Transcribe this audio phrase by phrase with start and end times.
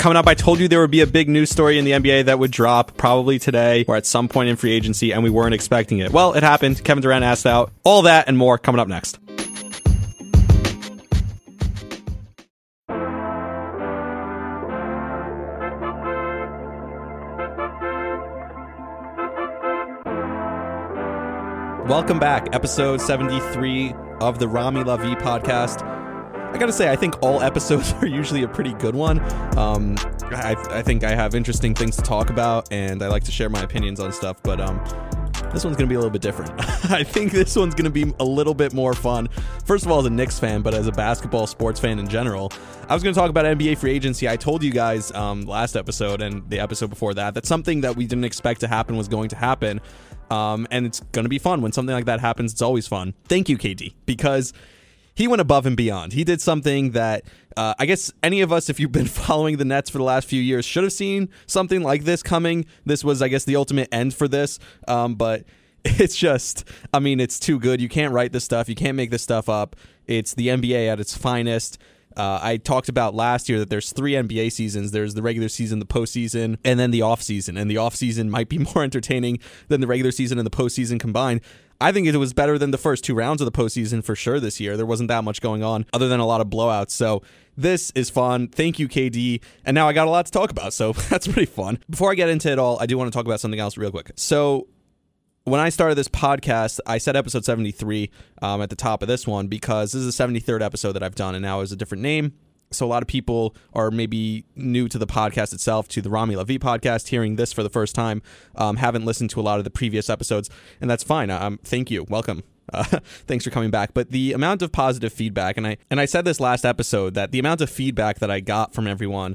[0.00, 2.24] Coming up, I told you there would be a big news story in the NBA
[2.24, 5.52] that would drop probably today or at some point in free agency, and we weren't
[5.52, 6.10] expecting it.
[6.10, 6.82] Well, it happened.
[6.82, 7.70] Kevin Durant asked out.
[7.84, 9.18] All that and more coming up next.
[21.86, 23.92] Welcome back, episode 73
[24.22, 25.99] of the Rami Lavi podcast.
[26.52, 29.20] I gotta say, I think all episodes are usually a pretty good one.
[29.56, 29.96] Um,
[30.32, 33.48] I, I think I have interesting things to talk about, and I like to share
[33.48, 34.42] my opinions on stuff.
[34.42, 34.82] But um,
[35.52, 36.52] this one's gonna be a little bit different.
[36.90, 39.28] I think this one's gonna be a little bit more fun.
[39.64, 42.52] First of all, as a Knicks fan, but as a basketball sports fan in general,
[42.88, 44.28] I was gonna talk about NBA free agency.
[44.28, 47.94] I told you guys um, last episode and the episode before that that something that
[47.94, 49.80] we didn't expect to happen was going to happen.
[50.30, 52.52] Um, and it's going to be fun when something like that happens.
[52.52, 53.14] It's always fun.
[53.28, 54.52] Thank you, KD, because
[55.14, 56.12] he went above and beyond.
[56.12, 57.24] He did something that
[57.56, 60.28] uh, I guess any of us, if you've been following the Nets for the last
[60.28, 62.66] few years, should have seen something like this coming.
[62.84, 64.58] This was, I guess, the ultimate end for this.
[64.88, 65.44] Um, but
[65.84, 67.80] it's just, I mean, it's too good.
[67.80, 68.68] You can't write this stuff.
[68.68, 69.76] You can't make this stuff up.
[70.06, 71.78] It's the NBA at its finest.
[72.16, 74.90] Uh, I talked about last year that there's three NBA seasons.
[74.90, 77.56] There's the regular season, the postseason, and then the off season.
[77.56, 79.38] And the off season might be more entertaining
[79.68, 81.40] than the regular season and the postseason combined.
[81.80, 84.38] I think it was better than the first two rounds of the postseason for sure
[84.38, 84.76] this year.
[84.76, 86.90] There wasn't that much going on other than a lot of blowouts.
[86.90, 87.22] So
[87.56, 88.48] this is fun.
[88.48, 89.42] Thank you, KD.
[89.64, 90.72] And now I got a lot to talk about.
[90.72, 91.78] So that's pretty fun.
[91.88, 93.90] Before I get into it all, I do want to talk about something else real
[93.90, 94.12] quick.
[94.16, 94.68] So
[95.44, 98.10] when I started this podcast, I said episode 73
[98.42, 101.14] um, at the top of this one because this is the 73rd episode that I've
[101.14, 102.34] done, and now is a different name.
[102.72, 106.36] So a lot of people are maybe new to the podcast itself, to the Rami
[106.36, 108.22] Lavi podcast, hearing this for the first time,
[108.54, 110.48] um, haven't listened to a lot of the previous episodes,
[110.80, 111.30] and that's fine.
[111.30, 112.42] Um, thank you, welcome.
[112.72, 112.84] Uh,
[113.26, 113.92] thanks for coming back.
[113.94, 117.32] But the amount of positive feedback, and I and I said this last episode that
[117.32, 119.34] the amount of feedback that I got from everyone,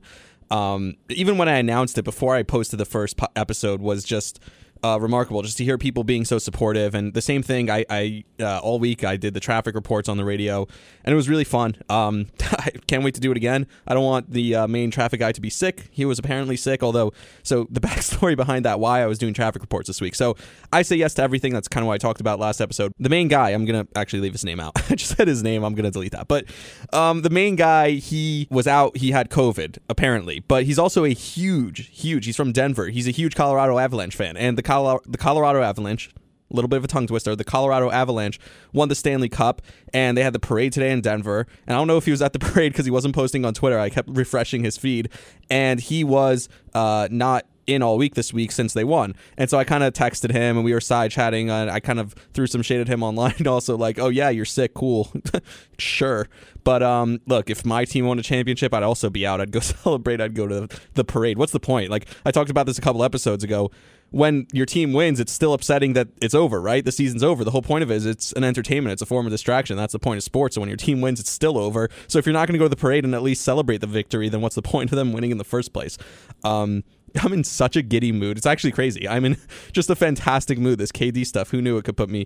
[0.50, 4.40] um, even when I announced it before I posted the first po- episode, was just
[4.86, 6.94] uh, remarkable just to hear people being so supportive.
[6.94, 10.18] And the same thing, I, I uh, all week I did the traffic reports on
[10.18, 10.68] the radio,
[11.04, 11.76] and it was really fun.
[11.90, 13.68] Um, I can't wait to do it again.
[13.88, 15.90] I don't want the uh, main traffic guy to be sick.
[15.92, 19.62] He was apparently sick, although so the backstory behind that, why I was doing traffic
[19.62, 20.14] reports this week.
[20.14, 20.36] So
[20.72, 21.54] I say yes to everything.
[21.54, 22.92] That's kind of what I talked about last episode.
[23.00, 24.74] The main guy, I'm gonna actually leave his name out.
[24.92, 25.64] I just said his name.
[25.64, 26.28] I'm gonna delete that.
[26.28, 26.46] But
[26.94, 28.98] um, the main guy, he was out.
[28.98, 32.26] He had COVID apparently, but he's also a huge, huge.
[32.26, 32.88] He's from Denver.
[32.88, 36.10] He's a huge Colorado Avalanche fan, and the The Colorado Avalanche.
[36.52, 37.36] A little bit of a tongue twister.
[37.36, 38.40] The Colorado Avalanche
[38.72, 39.64] won the Stanley Cup,
[39.94, 41.48] and they had the parade today in Denver.
[41.66, 43.56] And I don't know if he was at the parade because he wasn't posting on
[43.56, 43.80] Twitter.
[43.80, 45.10] I kept refreshing his feed,
[45.50, 49.16] and he was uh, not in all week this week since they won.
[49.38, 52.00] And so I kind of texted him and we were side chatting and I kind
[52.00, 55.12] of threw some shade at him online also like, "Oh yeah, you're sick, cool."
[55.78, 56.28] sure.
[56.64, 59.42] But um look, if my team won a championship, I'd also be out.
[59.42, 61.38] I'd go celebrate, I'd go to the parade.
[61.38, 61.90] What's the point?
[61.90, 63.72] Like I talked about this a couple episodes ago.
[64.12, 66.86] When your team wins, it's still upsetting that it's over, right?
[66.86, 67.44] The season's over.
[67.44, 68.94] The whole point of it is it's an entertainment.
[68.94, 69.76] It's a form of distraction.
[69.76, 70.56] That's the point of sports.
[70.56, 71.90] So when your team wins, it's still over.
[72.08, 73.88] So if you're not going to go to the parade and at least celebrate the
[73.88, 75.98] victory, then what's the point of them winning in the first place?
[76.44, 76.84] Um,
[77.22, 78.38] I'm in such a giddy mood.
[78.38, 79.08] It's actually crazy.
[79.08, 79.38] I'm in
[79.72, 80.80] just a fantastic mood.
[80.80, 82.26] This KD stuff, who knew it could put me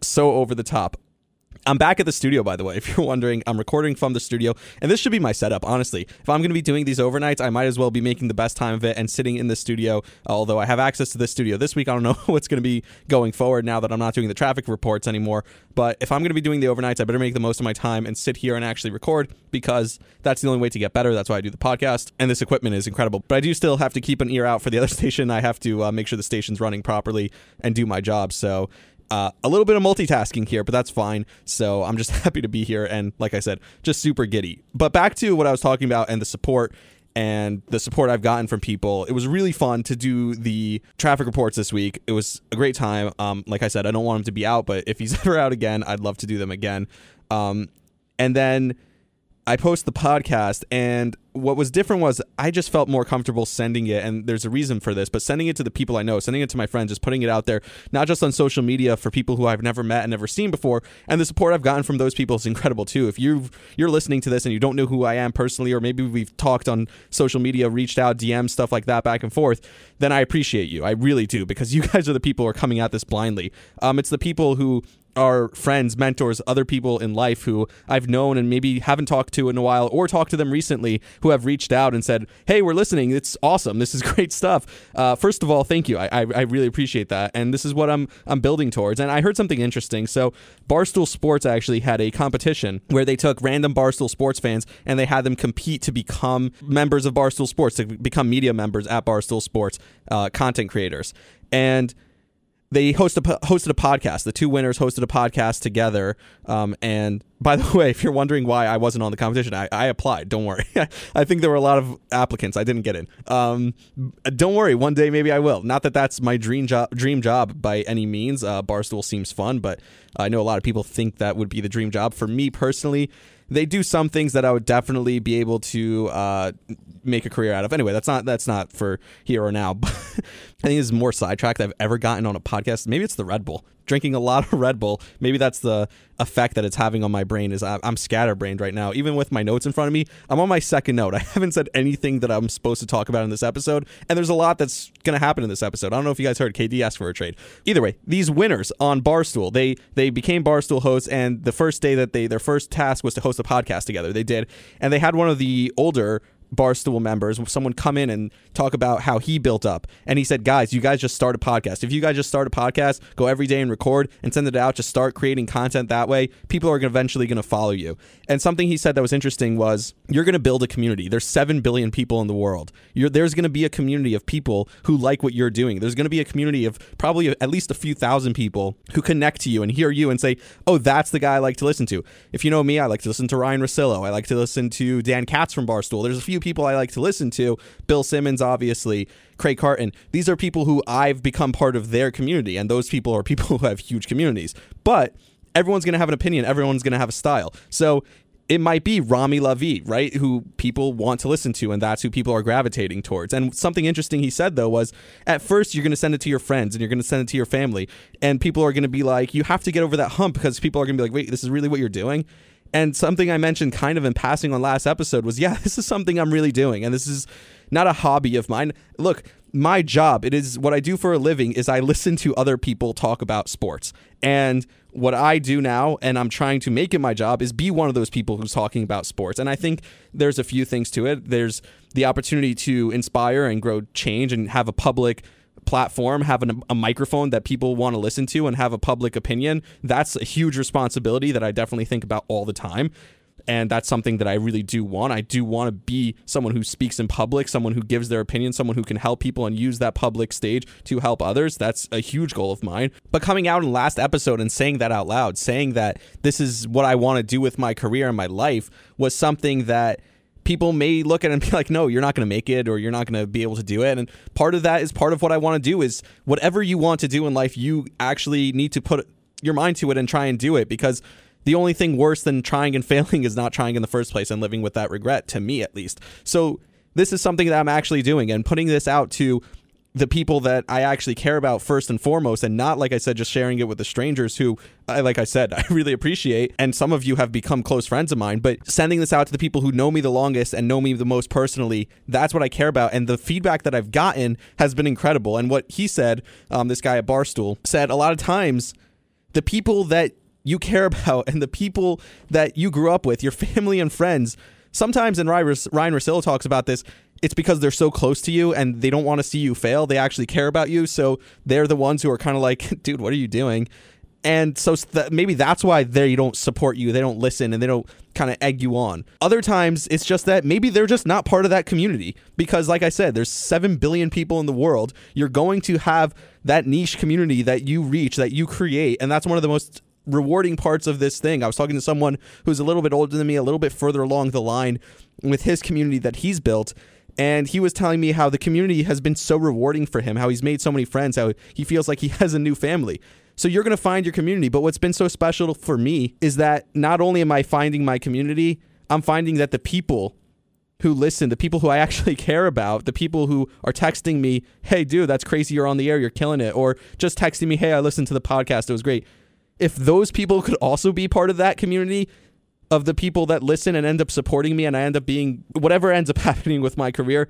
[0.00, 0.96] so over the top?
[1.66, 2.76] I'm back at the studio, by the way.
[2.80, 5.66] If you're wondering, I'm recording from the studio, and this should be my setup.
[5.66, 8.28] Honestly, if I'm going to be doing these overnights, I might as well be making
[8.28, 10.02] the best time of it and sitting in the studio.
[10.24, 12.62] Although I have access to this studio this week, I don't know what's going to
[12.62, 15.44] be going forward now that I'm not doing the traffic reports anymore.
[15.74, 17.64] But if I'm going to be doing the overnights, I better make the most of
[17.64, 20.94] my time and sit here and actually record because that's the only way to get
[20.94, 21.14] better.
[21.14, 23.24] That's why I do the podcast, and this equipment is incredible.
[23.28, 25.30] But I do still have to keep an ear out for the other station.
[25.30, 28.32] I have to uh, make sure the station's running properly and do my job.
[28.32, 28.70] So
[29.10, 31.26] uh, a little bit of multitasking here, but that's fine.
[31.44, 32.84] So I'm just happy to be here.
[32.84, 34.62] And like I said, just super giddy.
[34.74, 36.72] But back to what I was talking about and the support
[37.16, 39.04] and the support I've gotten from people.
[39.06, 42.00] It was really fun to do the traffic reports this week.
[42.06, 43.12] It was a great time.
[43.18, 45.36] Um, like I said, I don't want him to be out, but if he's ever
[45.38, 46.86] out again, I'd love to do them again.
[47.30, 47.68] Um,
[48.18, 48.76] and then
[49.50, 53.88] I post the podcast, and what was different was I just felt more comfortable sending
[53.88, 56.20] it, and there's a reason for this, but sending it to the people I know,
[56.20, 57.60] sending it to my friends, just putting it out there,
[57.90, 60.84] not just on social media for people who I've never met and never seen before.
[61.08, 63.08] And the support I've gotten from those people is incredible too.
[63.08, 65.80] If you you're listening to this and you don't know who I am personally, or
[65.80, 69.66] maybe we've talked on social media, reached out, DM stuff like that back and forth,
[69.98, 70.84] then I appreciate you.
[70.84, 73.50] I really do because you guys are the people who are coming at this blindly.
[73.82, 74.84] Um, it's the people who
[75.16, 79.48] are friends, mentors, other people in life who I've known and maybe haven't talked to
[79.48, 82.62] in a while or talked to them recently who have reached out and said, Hey,
[82.62, 83.10] we're listening.
[83.10, 83.78] It's awesome.
[83.78, 84.90] This is great stuff.
[84.94, 85.98] Uh, first of all, thank you.
[85.98, 87.30] I, I, I, really appreciate that.
[87.34, 89.00] And this is what I'm, I'm building towards.
[89.00, 90.06] And I heard something interesting.
[90.06, 90.32] So,
[90.68, 95.06] Barstool Sports actually had a competition where they took random Barstool Sports fans and they
[95.06, 99.42] had them compete to become members of Barstool Sports, to become media members at Barstool
[99.42, 99.78] Sports,
[100.10, 101.12] uh, content creators.
[101.52, 101.94] And
[102.72, 104.22] they host a, hosted a podcast.
[104.22, 106.16] The two winners hosted a podcast together.
[106.46, 109.68] Um, and by the way, if you're wondering why I wasn't on the competition, I,
[109.72, 110.28] I applied.
[110.28, 110.66] Don't worry.
[111.14, 112.56] I think there were a lot of applicants.
[112.56, 113.08] I didn't get in.
[113.26, 113.74] Um,
[114.36, 114.74] don't worry.
[114.76, 115.62] One day maybe I will.
[115.62, 116.90] Not that that's my dream job.
[116.94, 118.44] Dream job by any means.
[118.44, 119.80] Uh, Barstool seems fun, but
[120.16, 122.14] I know a lot of people think that would be the dream job.
[122.14, 123.10] For me personally,
[123.50, 126.52] they do some things that I would definitely be able to uh,
[127.02, 127.72] make a career out of.
[127.72, 129.78] Anyway, that's not that's not for here or now.
[130.62, 132.86] I think this is more sidetracked I've ever gotten on a podcast.
[132.86, 135.88] Maybe it's the Red Bull drinking a lot of Red Bull, maybe that's the
[136.20, 137.50] effect that it's having on my brain.
[137.50, 138.92] Is I'm scatterbrained right now.
[138.92, 141.14] Even with my notes in front of me, I'm on my second note.
[141.16, 144.28] I haven't said anything that I'm supposed to talk about in this episode, and there's
[144.28, 145.88] a lot that's going to happen in this episode.
[145.88, 147.36] I don't know if you guys heard KD for a trade.
[147.64, 151.96] Either way, these winners on Barstool, they they became Barstool hosts, and the first day
[151.96, 154.12] that they their first task was to host a podcast together.
[154.12, 154.46] They did,
[154.80, 156.22] and they had one of the older
[156.54, 159.86] Barstool members, someone come in and talk about how he built up.
[160.06, 161.84] And he said, guys, you guys just start a podcast.
[161.84, 164.56] If you guys just start a podcast, go every day and record and send it
[164.56, 167.96] out, just start creating content that way, people are eventually going to follow you.
[168.28, 171.08] And something he said that was interesting was you're going to build a community.
[171.08, 172.72] There's 7 billion people in the world.
[172.94, 175.80] You're, there's going to be a community of people who like what you're doing.
[175.80, 179.02] There's going to be a community of probably at least a few thousand people who
[179.02, 180.36] connect to you and hear you and say,
[180.66, 182.02] oh, that's the guy I like to listen to.
[182.32, 184.04] If you know me, I like to listen to Ryan Russillo.
[184.06, 186.02] I like to listen to Dan Katz from Barstool.
[186.02, 187.56] There's a few people I like to listen to.
[187.86, 189.08] Bill Simmons, obviously,
[189.38, 189.92] Craig Carton.
[190.12, 193.58] These are people who I've become part of their community, and those people are people
[193.58, 194.54] who have huge communities.
[194.84, 195.14] But
[195.54, 196.44] everyone's going to have an opinion.
[196.44, 197.52] Everyone's going to have a style.
[197.70, 198.04] So
[198.50, 200.12] it might be Rami Lavi, right?
[200.14, 203.32] Who people want to listen to, and that's who people are gravitating towards.
[203.32, 204.92] And something interesting he said though was
[205.24, 207.22] at first you're going to send it to your friends and you're going to send
[207.22, 207.88] it to your family,
[208.20, 210.58] and people are going to be like, you have to get over that hump because
[210.58, 212.24] people are going to be like, wait, this is really what you're doing.
[212.72, 215.86] And something I mentioned kind of in passing on last episode was, yeah, this is
[215.86, 216.84] something I'm really doing.
[216.84, 217.26] And this is
[217.70, 218.72] not a hobby of mine.
[218.98, 219.22] Look,
[219.52, 222.56] my job, it is what I do for a living is I listen to other
[222.56, 223.92] people talk about sports.
[224.22, 227.70] And what I do now, and I'm trying to make it my job, is be
[227.70, 229.38] one of those people who's talking about sports.
[229.38, 229.82] And I think
[230.12, 231.30] there's a few things to it.
[231.30, 231.62] There's
[231.94, 235.24] the opportunity to inspire and grow change and have a public
[235.64, 239.16] platform, have a, a microphone that people want to listen to and have a public
[239.16, 242.90] opinion, that's a huge responsibility that I definitely think about all the time.
[243.46, 245.12] And that's something that I really do want.
[245.12, 248.52] I do want to be someone who speaks in public, someone who gives their opinion,
[248.52, 251.56] someone who can help people and use that public stage to help others.
[251.56, 252.90] That's a huge goal of mine.
[253.10, 256.68] But coming out in last episode and saying that out loud, saying that this is
[256.68, 260.00] what I want to do with my career and my life was something that
[260.44, 262.68] people may look at it and be like, no, you're not going to make it
[262.68, 263.98] or you're not going to be able to do it.
[263.98, 266.78] And part of that is part of what I want to do is whatever you
[266.78, 269.08] want to do in life, you actually need to put
[269.42, 271.02] your mind to it and try and do it because
[271.44, 274.30] the only thing worse than trying and failing is not trying in the first place
[274.30, 276.00] and living with that regret, to me at least.
[276.24, 276.60] So
[276.94, 279.42] this is something that I'm actually doing and putting this out to
[279.92, 283.16] the people that I actually care about first and foremost, and not like I said,
[283.16, 284.56] just sharing it with the strangers who,
[284.86, 286.54] I, like I said, I really appreciate.
[286.58, 289.32] And some of you have become close friends of mine, but sending this out to
[289.32, 292.42] the people who know me the longest and know me the most personally, that's what
[292.42, 292.92] I care about.
[292.92, 295.36] And the feedback that I've gotten has been incredible.
[295.36, 298.74] And what he said, um, this guy at Barstool, said a lot of times
[299.32, 300.12] the people that
[300.44, 304.36] you care about and the people that you grew up with, your family and friends,
[304.70, 306.84] sometimes, and Ryan Russillo talks about this,
[307.22, 309.86] it's because they're so close to you and they don't want to see you fail.
[309.86, 310.86] They actually care about you.
[310.86, 313.68] So they're the ones who are kind of like, dude, what are you doing?
[314.22, 316.92] And so th- maybe that's why they don't support you.
[316.92, 319.04] They don't listen and they don't kind of egg you on.
[319.20, 322.82] Other times it's just that maybe they're just not part of that community because like
[322.82, 324.92] I said, there's 7 billion people in the world.
[325.14, 329.26] You're going to have that niche community that you reach, that you create, and that's
[329.26, 331.42] one of the most rewarding parts of this thing.
[331.42, 333.72] I was talking to someone who's a little bit older than me, a little bit
[333.72, 334.80] further along the line
[335.22, 336.74] with his community that he's built
[337.18, 340.28] and he was telling me how the community has been so rewarding for him, how
[340.28, 343.00] he's made so many friends, how he feels like he has a new family.
[343.36, 344.48] So you're going to find your community.
[344.48, 347.98] But what's been so special for me is that not only am I finding my
[347.98, 350.16] community, I'm finding that the people
[350.82, 354.42] who listen, the people who I actually care about, the people who are texting me,
[354.62, 355.54] hey, dude, that's crazy.
[355.54, 355.98] You're on the air.
[355.98, 356.54] You're killing it.
[356.54, 358.68] Or just texting me, hey, I listened to the podcast.
[358.68, 359.06] It was great.
[359.58, 362.08] If those people could also be part of that community,
[362.70, 365.44] of the people that listen and end up supporting me and I end up being
[365.52, 367.28] whatever ends up happening with my career,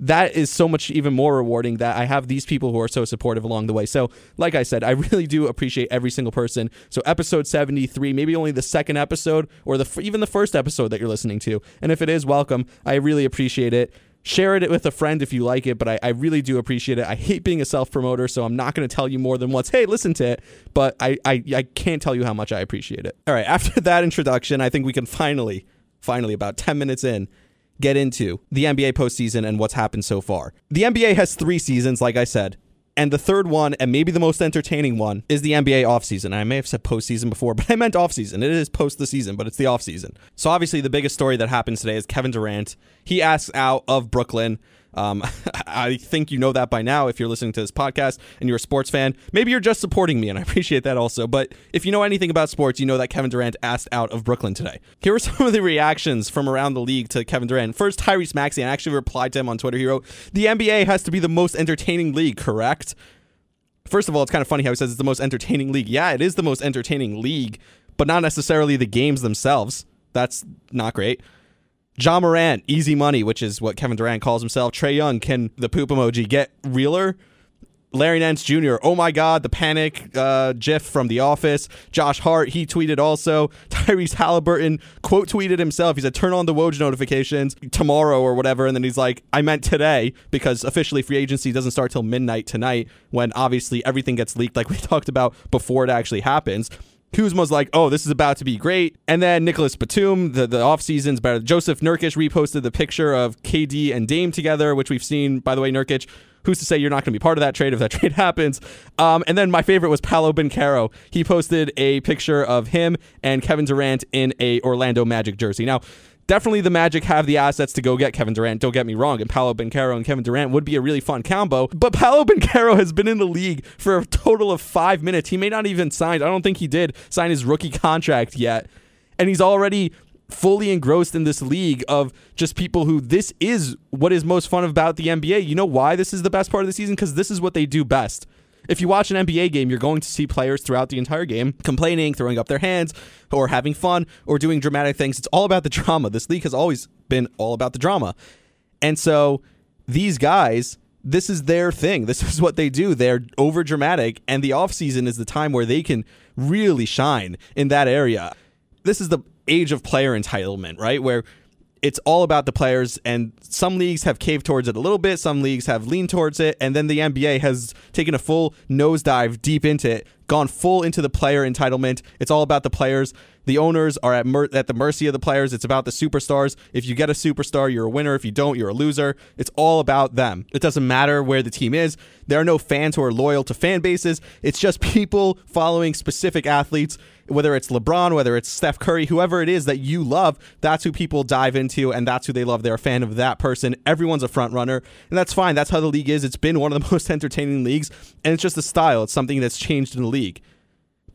[0.00, 3.04] that is so much even more rewarding that I have these people who are so
[3.04, 3.84] supportive along the way.
[3.84, 6.70] So, like I said, I really do appreciate every single person.
[6.88, 11.00] So, episode 73, maybe only the second episode or the even the first episode that
[11.00, 11.60] you're listening to.
[11.82, 12.64] And if it is, welcome.
[12.84, 13.92] I really appreciate it.
[14.22, 16.98] Share it with a friend if you like it, but I, I really do appreciate
[16.98, 17.06] it.
[17.06, 19.50] I hate being a self promoter, so I'm not going to tell you more than
[19.50, 20.42] once, hey, listen to it,
[20.74, 23.16] but I, I, I can't tell you how much I appreciate it.
[23.26, 25.64] All right, after that introduction, I think we can finally,
[26.00, 27.28] finally, about 10 minutes in,
[27.80, 30.52] get into the NBA postseason and what's happened so far.
[30.68, 32.58] The NBA has three seasons, like I said.
[33.00, 36.34] And the third one, and maybe the most entertaining one, is the NBA offseason.
[36.34, 38.42] I may have said postseason before, but I meant offseason.
[38.42, 40.16] It is post the season, but it's the offseason.
[40.36, 42.76] So obviously, the biggest story that happens today is Kevin Durant.
[43.02, 44.58] He asks out of Brooklyn.
[44.94, 45.22] Um,
[45.66, 48.56] I think you know that by now if you're listening to this podcast and you're
[48.56, 49.16] a sports fan.
[49.32, 51.26] Maybe you're just supporting me, and I appreciate that also.
[51.26, 54.24] But if you know anything about sports, you know that Kevin Durant asked out of
[54.24, 54.80] Brooklyn today.
[55.00, 57.76] Here are some of the reactions from around the league to Kevin Durant.
[57.76, 59.78] First, Tyrese Maxey, and actually replied to him on Twitter.
[59.78, 62.94] He wrote, The NBA has to be the most entertaining league, correct?
[63.86, 65.88] First of all, it's kind of funny how he says it's the most entertaining league.
[65.88, 67.58] Yeah, it is the most entertaining league,
[67.96, 69.84] but not necessarily the games themselves.
[70.12, 71.20] That's not great.
[72.00, 74.72] Ja Morant, easy money, which is what Kevin Durant calls himself.
[74.72, 77.16] Trae Young, can the poop emoji get realer?
[77.92, 81.68] Larry Nance Jr., oh my God, the panic uh, GIF from The Office.
[81.90, 83.48] Josh Hart, he tweeted also.
[83.68, 85.96] Tyrese Halliburton quote tweeted himself.
[85.96, 88.66] He said, turn on the Woj notifications tomorrow or whatever.
[88.66, 92.46] And then he's like, I meant today because officially free agency doesn't start till midnight
[92.46, 96.70] tonight when obviously everything gets leaked like we talked about before it actually happens.
[97.12, 98.96] Kuzma's like, oh, this is about to be great.
[99.08, 101.40] And then Nicolas Batum, the, the offseason's better.
[101.40, 105.60] Joseph Nurkic reposted the picture of KD and Dame together, which we've seen, by the
[105.60, 106.06] way, Nurkic.
[106.44, 108.12] Who's to say you're not going to be part of that trade if that trade
[108.12, 108.62] happens?
[108.98, 110.90] Um, and then my favorite was Paolo Banchero.
[111.10, 115.66] He posted a picture of him and Kevin Durant in a Orlando Magic jersey.
[115.66, 115.80] Now,
[116.30, 118.60] definitely the Magic have the assets to go get Kevin Durant.
[118.60, 119.20] Don't get me wrong.
[119.20, 121.66] And Paolo Banchero and Kevin Durant would be a really fun combo.
[121.74, 125.30] But Paolo Banchero has been in the league for a total of five minutes.
[125.30, 126.22] He may not even sign.
[126.22, 128.70] I don't think he did sign his rookie contract yet.
[129.18, 129.92] And he's already
[130.28, 134.62] fully engrossed in this league of just people who this is what is most fun
[134.62, 135.44] about the NBA.
[135.44, 136.94] You know why this is the best part of the season?
[136.94, 138.28] Because this is what they do best.
[138.68, 141.54] If you watch an NBA game, you're going to see players throughout the entire game
[141.64, 142.94] complaining, throwing up their hands,
[143.32, 145.18] or having fun, or doing dramatic things.
[145.18, 146.10] It's all about the drama.
[146.10, 148.14] This league has always been all about the drama.
[148.82, 149.42] And so
[149.86, 152.06] these guys, this is their thing.
[152.10, 152.94] This is what they do.
[152.94, 156.04] They're over dramatic, and the offseason is the time where they can
[156.36, 158.34] really shine in that area.
[158.82, 161.02] This is the age of player entitlement, right?
[161.02, 161.24] Where
[161.82, 165.18] it's all about the players, and some leagues have caved towards it a little bit,
[165.18, 169.40] some leagues have leaned towards it, and then the NBA has taken a full nosedive
[169.40, 172.02] deep into it, gone full into the player entitlement.
[172.18, 173.14] It's all about the players.
[173.46, 175.52] The owners are at mer- at the mercy of the players.
[175.52, 176.54] It's about the superstars.
[176.72, 178.14] If you get a superstar, you're a winner.
[178.14, 179.16] If you don't, you're a loser.
[179.38, 180.46] It's all about them.
[180.52, 181.96] It doesn't matter where the team is.
[182.26, 184.20] There are no fans who are loyal to fan bases.
[184.42, 186.98] It's just people following specific athletes
[187.30, 190.92] whether it's LeBron, whether it's Steph Curry, whoever it is that you love, that's who
[190.92, 192.62] people dive into and that's who they love.
[192.62, 193.76] They're a fan of that person.
[193.86, 195.54] Everyone's a front runner, and that's fine.
[195.54, 196.24] That's how the league is.
[196.24, 197.90] It's been one of the most entertaining leagues,
[198.24, 199.04] and it's just a style.
[199.04, 200.40] It's something that's changed in the league.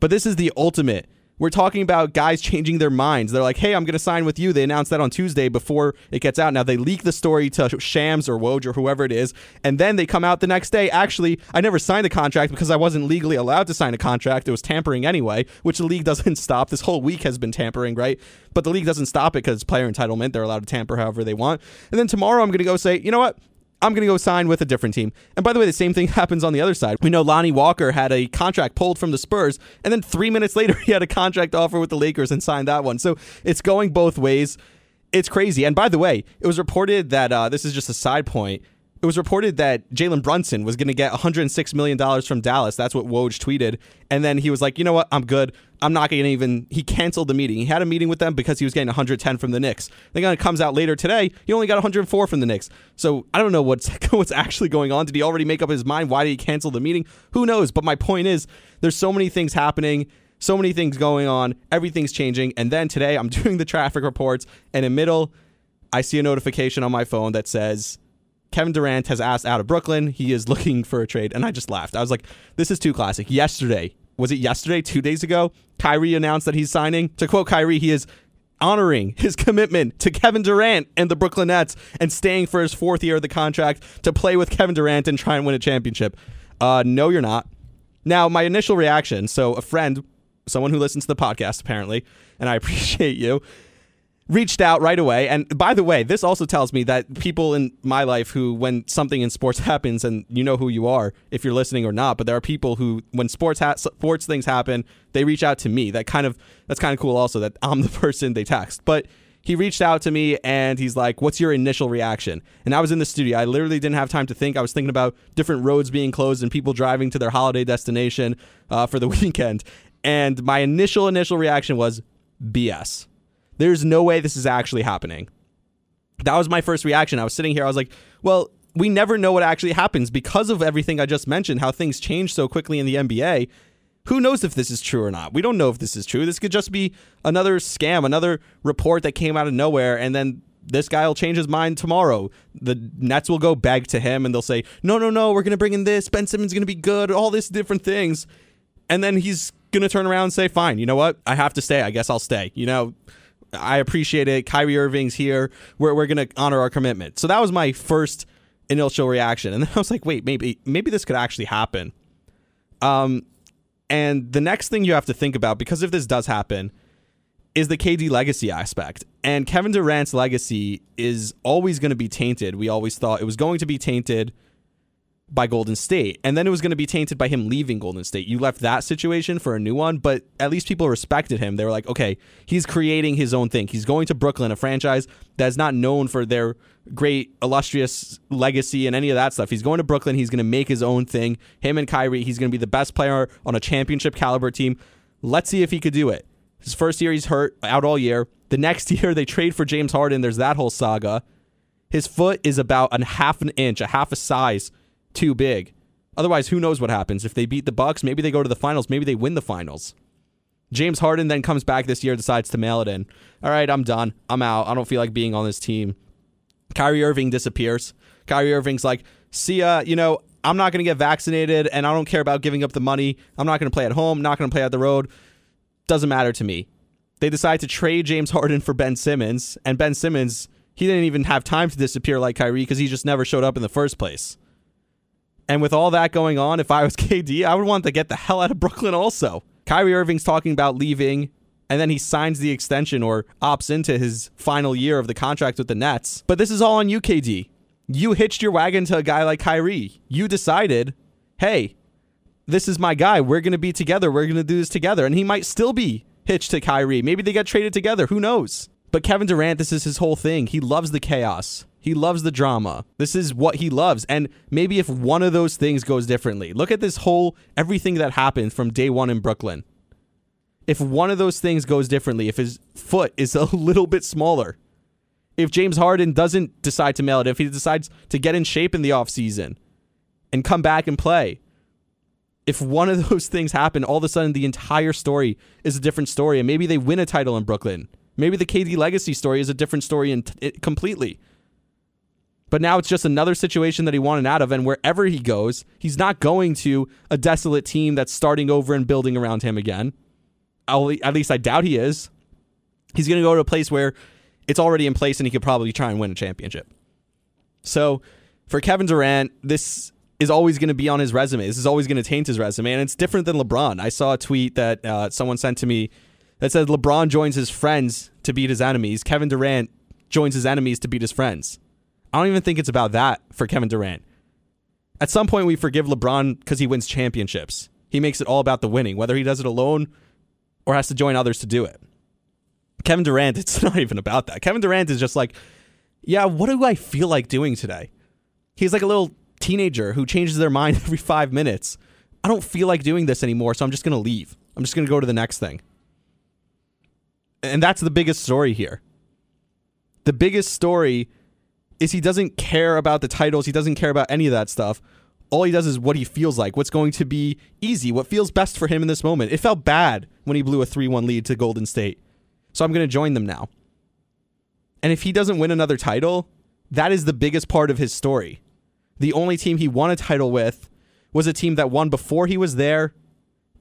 [0.00, 1.06] But this is the ultimate
[1.38, 3.32] we're talking about guys changing their minds.
[3.32, 4.52] They're like, hey, I'm going to sign with you.
[4.52, 6.54] They announced that on Tuesday before it gets out.
[6.54, 9.34] Now, they leak the story to Shams or Woj or whoever it is.
[9.62, 10.88] And then they come out the next day.
[10.90, 14.48] Actually, I never signed a contract because I wasn't legally allowed to sign a contract.
[14.48, 16.70] It was tampering anyway, which the league doesn't stop.
[16.70, 18.18] This whole week has been tampering, right?
[18.54, 20.32] But the league doesn't stop it because player entitlement.
[20.32, 21.60] They're allowed to tamper however they want.
[21.90, 23.38] And then tomorrow, I'm going to go say, you know what?
[23.86, 25.12] I'm going to go sign with a different team.
[25.36, 26.98] And by the way, the same thing happens on the other side.
[27.02, 30.56] We know Lonnie Walker had a contract pulled from the Spurs, and then three minutes
[30.56, 32.98] later, he had a contract offer with the Lakers and signed that one.
[32.98, 34.58] So it's going both ways.
[35.12, 35.64] It's crazy.
[35.64, 38.62] And by the way, it was reported that uh, this is just a side point
[39.06, 42.74] it was reported that Jalen Brunson was going to get $106 million from Dallas.
[42.74, 43.78] That's what Woj tweeted.
[44.10, 45.06] And then he was like, you know what?
[45.12, 45.52] I'm good.
[45.80, 46.66] I'm not going to even.
[46.70, 47.58] He canceled the meeting.
[47.58, 49.90] He had a meeting with them because he was getting 110 from the Knicks.
[50.12, 52.68] Then it comes out later today, he only got 104 from the Knicks.
[52.96, 55.06] So I don't know what's what's actually going on.
[55.06, 56.10] Did he already make up his mind?
[56.10, 57.06] Why did he cancel the meeting?
[57.30, 57.70] Who knows?
[57.70, 58.48] But my point is,
[58.80, 60.06] there's so many things happening
[60.38, 61.54] so many things going on.
[61.72, 62.52] Everything's changing.
[62.58, 64.44] And then today, I'm doing the traffic reports,
[64.74, 65.32] and in middle,
[65.94, 67.98] I see a notification on my phone that says
[68.56, 70.06] Kevin Durant has asked out of Brooklyn.
[70.06, 71.34] He is looking for a trade.
[71.34, 71.94] And I just laughed.
[71.94, 72.22] I was like,
[72.56, 73.30] this is too classic.
[73.30, 75.52] Yesterday, was it yesterday, two days ago?
[75.78, 77.10] Kyrie announced that he's signing.
[77.18, 78.06] To quote Kyrie, he is
[78.58, 83.04] honoring his commitment to Kevin Durant and the Brooklyn Nets and staying for his fourth
[83.04, 86.16] year of the contract to play with Kevin Durant and try and win a championship.
[86.58, 87.46] Uh, no, you're not.
[88.06, 90.02] Now, my initial reaction so, a friend,
[90.46, 92.06] someone who listens to the podcast apparently,
[92.40, 93.42] and I appreciate you,
[94.28, 95.28] reached out right away.
[95.28, 98.86] And by the way, this also tells me that people in my life who, when
[98.88, 102.18] something in sports happens, and you know who you are if you're listening or not,
[102.18, 105.68] but there are people who, when sports ha- sports things happen, they reach out to
[105.68, 105.90] me.
[105.90, 107.16] That kind of that's kind of cool.
[107.16, 109.06] Also, that I'm the person they text, but.
[109.42, 112.42] He reached out to me and he's like, What's your initial reaction?
[112.64, 113.38] And I was in the studio.
[113.38, 114.56] I literally didn't have time to think.
[114.56, 118.34] I was thinking about different roads being closed and people driving to their holiday destination
[118.70, 119.62] uh, for the weekend.
[120.02, 122.02] And my initial, initial reaction was
[122.42, 123.06] BS
[123.58, 125.28] there's no way this is actually happening.
[126.24, 127.18] That was my first reaction.
[127.18, 127.90] I was sitting here, I was like,
[128.22, 131.98] well, we never know what actually happens because of everything I just mentioned, how things
[131.98, 133.48] change so quickly in the NBA.
[134.06, 135.32] Who knows if this is true or not?
[135.32, 136.26] We don't know if this is true.
[136.26, 136.92] This could just be
[137.24, 141.36] another scam, another report that came out of nowhere, and then this guy will change
[141.36, 142.30] his mind tomorrow.
[142.60, 145.52] The Nets will go beg to him and they'll say, no, no, no, we're going
[145.52, 146.08] to bring in this.
[146.08, 148.26] Ben Simmons going to be good, all these different things.
[148.88, 151.18] And then he's going to turn around and say, fine, you know what?
[151.26, 151.82] I have to stay.
[151.82, 152.52] I guess I'll stay.
[152.54, 152.94] You know,
[153.52, 154.46] I appreciate it.
[154.46, 155.50] Kyrie Irving's here.
[155.78, 157.18] We're, we're going to honor our commitment.
[157.18, 158.26] So that was my first
[158.68, 159.52] initial reaction.
[159.52, 161.92] And then I was like, wait, maybe maybe this could actually happen.
[162.82, 163.22] Um,
[163.88, 166.72] and the next thing you have to think about, because if this does happen,
[167.54, 169.04] is the KD legacy aspect.
[169.24, 172.56] And Kevin Durant's legacy is always going to be tainted.
[172.56, 174.32] We always thought it was going to be tainted
[175.28, 176.20] by Golden State.
[176.22, 178.28] And then it was going to be tainted by him leaving Golden State.
[178.28, 181.56] You left that situation for a new one, but at least people respected him.
[181.56, 182.16] They were like, okay,
[182.46, 183.66] he's creating his own thing.
[183.66, 186.54] He's going to Brooklyn, a franchise that's not known for their
[186.94, 189.50] great illustrious legacy and any of that stuff.
[189.50, 190.14] He's going to Brooklyn.
[190.14, 191.38] He's going to make his own thing.
[191.58, 194.78] Him and Kyrie, he's going to be the best player on a championship caliber team.
[195.22, 196.24] Let's see if he could do it.
[196.60, 198.28] His first year, he's hurt out all year.
[198.50, 200.20] The next year, they trade for James Harden.
[200.20, 201.24] There's that whole saga.
[201.90, 204.70] His foot is about a half an inch, a half a size
[205.16, 205.72] too big.
[206.16, 207.24] Otherwise, who knows what happens?
[207.24, 209.42] If they beat the Bucks, maybe they go to the finals, maybe they win the
[209.42, 209.94] finals.
[210.72, 213.06] James Harden then comes back this year, decides to mail it in.
[213.42, 214.14] All right, I'm done.
[214.28, 214.66] I'm out.
[214.66, 215.94] I don't feel like being on this team.
[216.74, 217.94] Kyrie Irving disappears.
[218.26, 221.92] Kyrie Irving's like, see ya, you know, I'm not going to get vaccinated and I
[221.92, 223.16] don't care about giving up the money.
[223.38, 225.08] I'm not going to play at home, not going to play at the road.
[225.86, 226.66] Doesn't matter to me.
[227.20, 231.24] They decide to trade James Harden for Ben Simmons, and Ben Simmons, he didn't even
[231.24, 233.96] have time to disappear like Kyrie because he just never showed up in the first
[233.96, 234.36] place.
[235.48, 238.08] And with all that going on, if I was KD, I would want to get
[238.08, 239.42] the hell out of Brooklyn also.
[239.64, 241.30] Kyrie Irving's talking about leaving,
[241.68, 245.58] and then he signs the extension or opts into his final year of the contract
[245.58, 246.22] with the Nets.
[246.26, 247.48] But this is all on you, KD.
[247.88, 250.00] You hitched your wagon to a guy like Kyrie.
[250.08, 250.94] You decided,
[251.38, 251.76] hey,
[252.46, 253.20] this is my guy.
[253.20, 254.10] We're going to be together.
[254.10, 255.06] We're going to do this together.
[255.06, 257.02] And he might still be hitched to Kyrie.
[257.02, 258.06] Maybe they get traded together.
[258.06, 258.68] Who knows?
[258.92, 260.46] But Kevin Durant, this is his whole thing.
[260.46, 261.64] He loves the chaos.
[261.86, 262.84] He loves the drama.
[262.98, 264.04] This is what he loves.
[264.08, 268.14] And maybe if one of those things goes differently, look at this whole everything that
[268.14, 269.62] happened from day one in Brooklyn.
[270.66, 274.58] If one of those things goes differently, if his foot is a little bit smaller,
[275.36, 278.74] if James Harden doesn't decide to mail it, if he decides to get in shape
[278.74, 279.56] in the offseason
[280.32, 281.38] and come back and play,
[282.48, 285.80] if one of those things happen, all of a sudden the entire story is a
[285.80, 286.40] different story.
[286.40, 287.86] And maybe they win a title in Brooklyn.
[288.16, 291.20] Maybe the KD legacy story is a different story in t- completely.
[292.48, 294.52] But now it's just another situation that he wanted out of.
[294.52, 298.86] And wherever he goes, he's not going to a desolate team that's starting over and
[298.86, 299.92] building around him again.
[300.68, 302.10] At least I doubt he is.
[302.94, 303.94] He's going to go to a place where
[304.46, 306.72] it's already in place and he could probably try and win a championship.
[307.62, 308.00] So
[308.48, 311.46] for Kevin Durant, this is always going to be on his resume.
[311.46, 312.72] This is always going to taint his resume.
[312.72, 313.80] And it's different than LeBron.
[313.80, 315.90] I saw a tweet that uh, someone sent to me
[316.38, 319.02] that said LeBron joins his friends to beat his enemies.
[319.02, 319.70] Kevin Durant
[320.08, 321.58] joins his enemies to beat his friends.
[322.16, 324.02] I don't even think it's about that for Kevin Durant.
[325.02, 327.68] At some point, we forgive LeBron because he wins championships.
[327.90, 329.88] He makes it all about the winning, whether he does it alone
[330.64, 331.78] or has to join others to do it.
[332.84, 334.40] Kevin Durant, it's not even about that.
[334.40, 335.34] Kevin Durant is just like,
[336.00, 337.90] yeah, what do I feel like doing today?
[338.54, 341.76] He's like a little teenager who changes their mind every five minutes.
[342.24, 344.38] I don't feel like doing this anymore, so I'm just going to leave.
[344.56, 345.60] I'm just going to go to the next thing.
[347.42, 348.80] And that's the biggest story here.
[350.04, 351.10] The biggest story
[351.80, 353.46] is he doesn't care about the titles.
[353.46, 354.80] He doesn't care about any of that stuff.
[355.30, 358.30] All he does is what he feels like, what's going to be easy, what feels
[358.30, 359.32] best for him in this moment.
[359.32, 362.00] It felt bad when he blew a 3 1 lead to Golden State.
[362.52, 363.48] So I'm going to join them now.
[364.82, 366.28] And if he doesn't win another title,
[366.70, 368.40] that is the biggest part of his story.
[368.98, 370.68] The only team he won a title with
[371.12, 372.94] was a team that won before he was there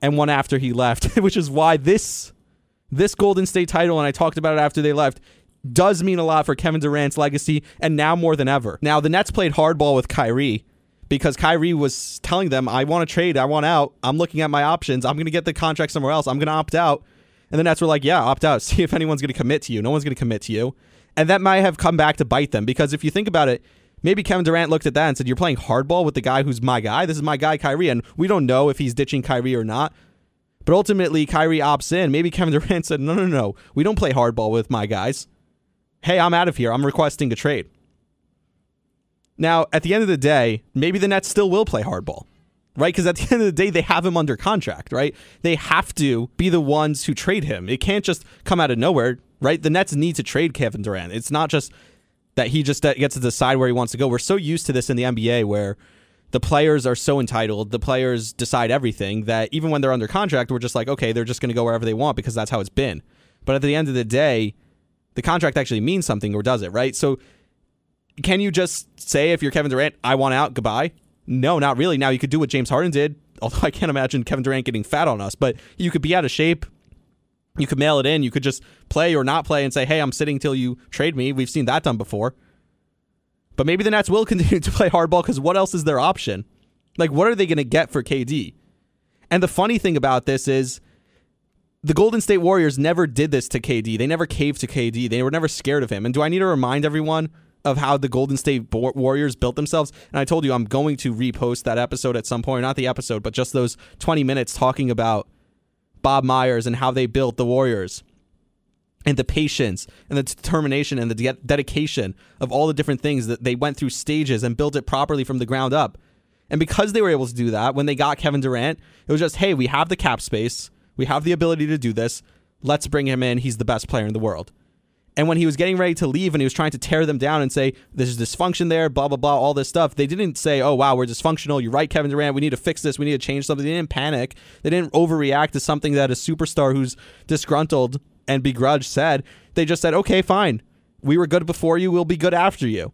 [0.02, 2.32] and won after he left, which is why this
[2.92, 5.20] this Golden State title and I talked about it after they left
[5.74, 8.80] does mean a lot for Kevin Durant's legacy, and now more than ever.
[8.82, 10.66] Now, the Nets played hardball with Kyrie
[11.10, 14.50] because Kyrie was telling them, I want to trade, I want out, I'm looking at
[14.50, 17.04] my options, I'm going to get the contract somewhere else, I'm going to opt out.
[17.52, 18.62] And the Nets were like, yeah, opt out.
[18.62, 19.82] See if anyone's going to commit to you.
[19.82, 20.76] No one's going to commit to you.
[21.16, 23.64] And that might have come back to bite them because if you think about it,
[24.04, 26.62] maybe Kevin Durant looked at that and said, You're playing hardball with the guy who's
[26.62, 27.06] my guy.
[27.06, 27.90] This is my guy, Kyrie.
[27.90, 29.94] And we don't know if he's ditching Kyrie or not.
[30.66, 32.12] But ultimately, Kyrie opts in.
[32.12, 33.56] Maybe Kevin Durant said, No, no, no.
[33.74, 35.28] We don't play hardball with my guys.
[36.06, 36.72] Hey, I'm out of here.
[36.72, 37.68] I'm requesting a trade.
[39.38, 42.26] Now, at the end of the day, maybe the Nets still will play hardball
[42.78, 42.94] right?
[42.94, 45.16] Because at the end of the day, they have him under contract, right?
[45.42, 47.70] They have to be the ones who trade him.
[47.70, 49.62] It can't just come out of nowhere, right?
[49.62, 51.14] The Nets need to trade Kevin Durant.
[51.14, 51.72] It's not just
[52.36, 54.08] that he just uh, gets to decide where he wants to go.
[54.08, 55.78] We're so used to this in the NBA where
[56.32, 60.52] the players are so entitled, the players decide everything that even when they're under contract,
[60.52, 62.60] we're just like, okay, they're just going to go wherever they want because that's how
[62.60, 63.02] it's been.
[63.46, 64.54] But at the end of the day,
[65.16, 66.96] the contract actually means something or does it, right?
[66.96, 67.20] So
[68.24, 70.92] can you just say if you're Kevin Durant, I want out, goodbye?
[71.28, 71.98] No, not really.
[71.98, 74.84] Now you could do what James Harden did, although I can't imagine Kevin Durant getting
[74.84, 76.66] fat on us, but you could be out of shape.
[77.58, 78.22] You could mail it in.
[78.22, 81.16] You could just play or not play and say, hey, I'm sitting till you trade
[81.16, 81.32] me.
[81.32, 82.36] We've seen that done before.
[83.56, 86.46] But maybe the Nets will continue to play hardball because what else is their option?
[86.98, 88.56] Like, what are they going to get for KD?
[89.32, 90.82] And the funny thing about this is
[91.86, 94.00] the Golden State Warriors never did this to KD.
[94.00, 95.08] They never caved to KD.
[95.08, 96.04] They were never scared of him.
[96.04, 97.30] And do I need to remind everyone
[97.64, 99.92] of how the Golden State Warriors built themselves.
[100.12, 102.88] And I told you I'm going to repost that episode at some point, not the
[102.88, 105.28] episode, but just those 20 minutes talking about
[106.02, 108.04] Bob Myers and how they built the Warriors
[109.06, 113.28] and the patience and the determination and the de- dedication of all the different things
[113.28, 116.00] that they went through stages and built it properly from the ground up.
[116.50, 119.22] And because they were able to do that, when they got Kevin Durant, it was
[119.22, 122.22] just, hey, we have the cap space, we have the ability to do this.
[122.62, 123.40] Let's bring him in.
[123.40, 124.52] He's the best player in the world.
[125.18, 127.18] And when he was getting ready to leave and he was trying to tear them
[127.18, 130.62] down and say, there's dysfunction there, blah, blah, blah, all this stuff, they didn't say,
[130.62, 131.62] oh, wow, we're dysfunctional.
[131.62, 132.36] You're right, Kevin Durant.
[132.36, 133.00] We need to fix this.
[133.00, 133.66] We need to change something.
[133.66, 134.36] They didn't panic.
[134.62, 139.24] They didn't overreact to something that a superstar who's disgruntled and begrudged said.
[139.54, 140.62] They just said, okay, fine.
[141.02, 141.92] We were good before you.
[141.92, 142.92] We'll be good after you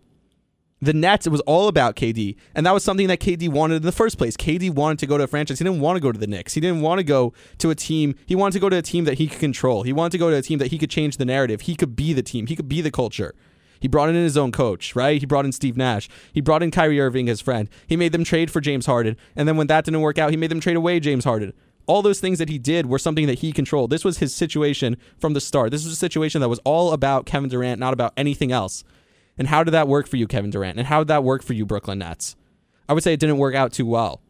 [0.81, 2.35] the Nets, it was all about KD.
[2.55, 4.35] And that was something that KD wanted in the first place.
[4.35, 5.59] KD wanted to go to a franchise.
[5.59, 6.55] He didn't want to go to the Knicks.
[6.55, 8.15] He didn't want to go to a team.
[8.25, 9.83] He wanted to go to a team that he could control.
[9.83, 11.61] He wanted to go to a team that he could change the narrative.
[11.61, 12.47] He could be the team.
[12.47, 13.35] He could be the culture.
[13.79, 15.19] He brought in his own coach, right?
[15.19, 16.07] He brought in Steve Nash.
[16.33, 17.69] He brought in Kyrie Irving, his friend.
[17.87, 19.17] He made them trade for James Harden.
[19.35, 21.53] And then when that didn't work out, he made them trade away James Harden.
[21.87, 23.89] All those things that he did were something that he controlled.
[23.89, 25.71] This was his situation from the start.
[25.71, 28.83] This was a situation that was all about Kevin Durant, not about anything else.
[29.37, 30.77] And how did that work for you, Kevin Durant?
[30.77, 32.35] And how did that work for you, Brooklyn Nets?
[32.87, 34.21] I would say it didn't work out too well.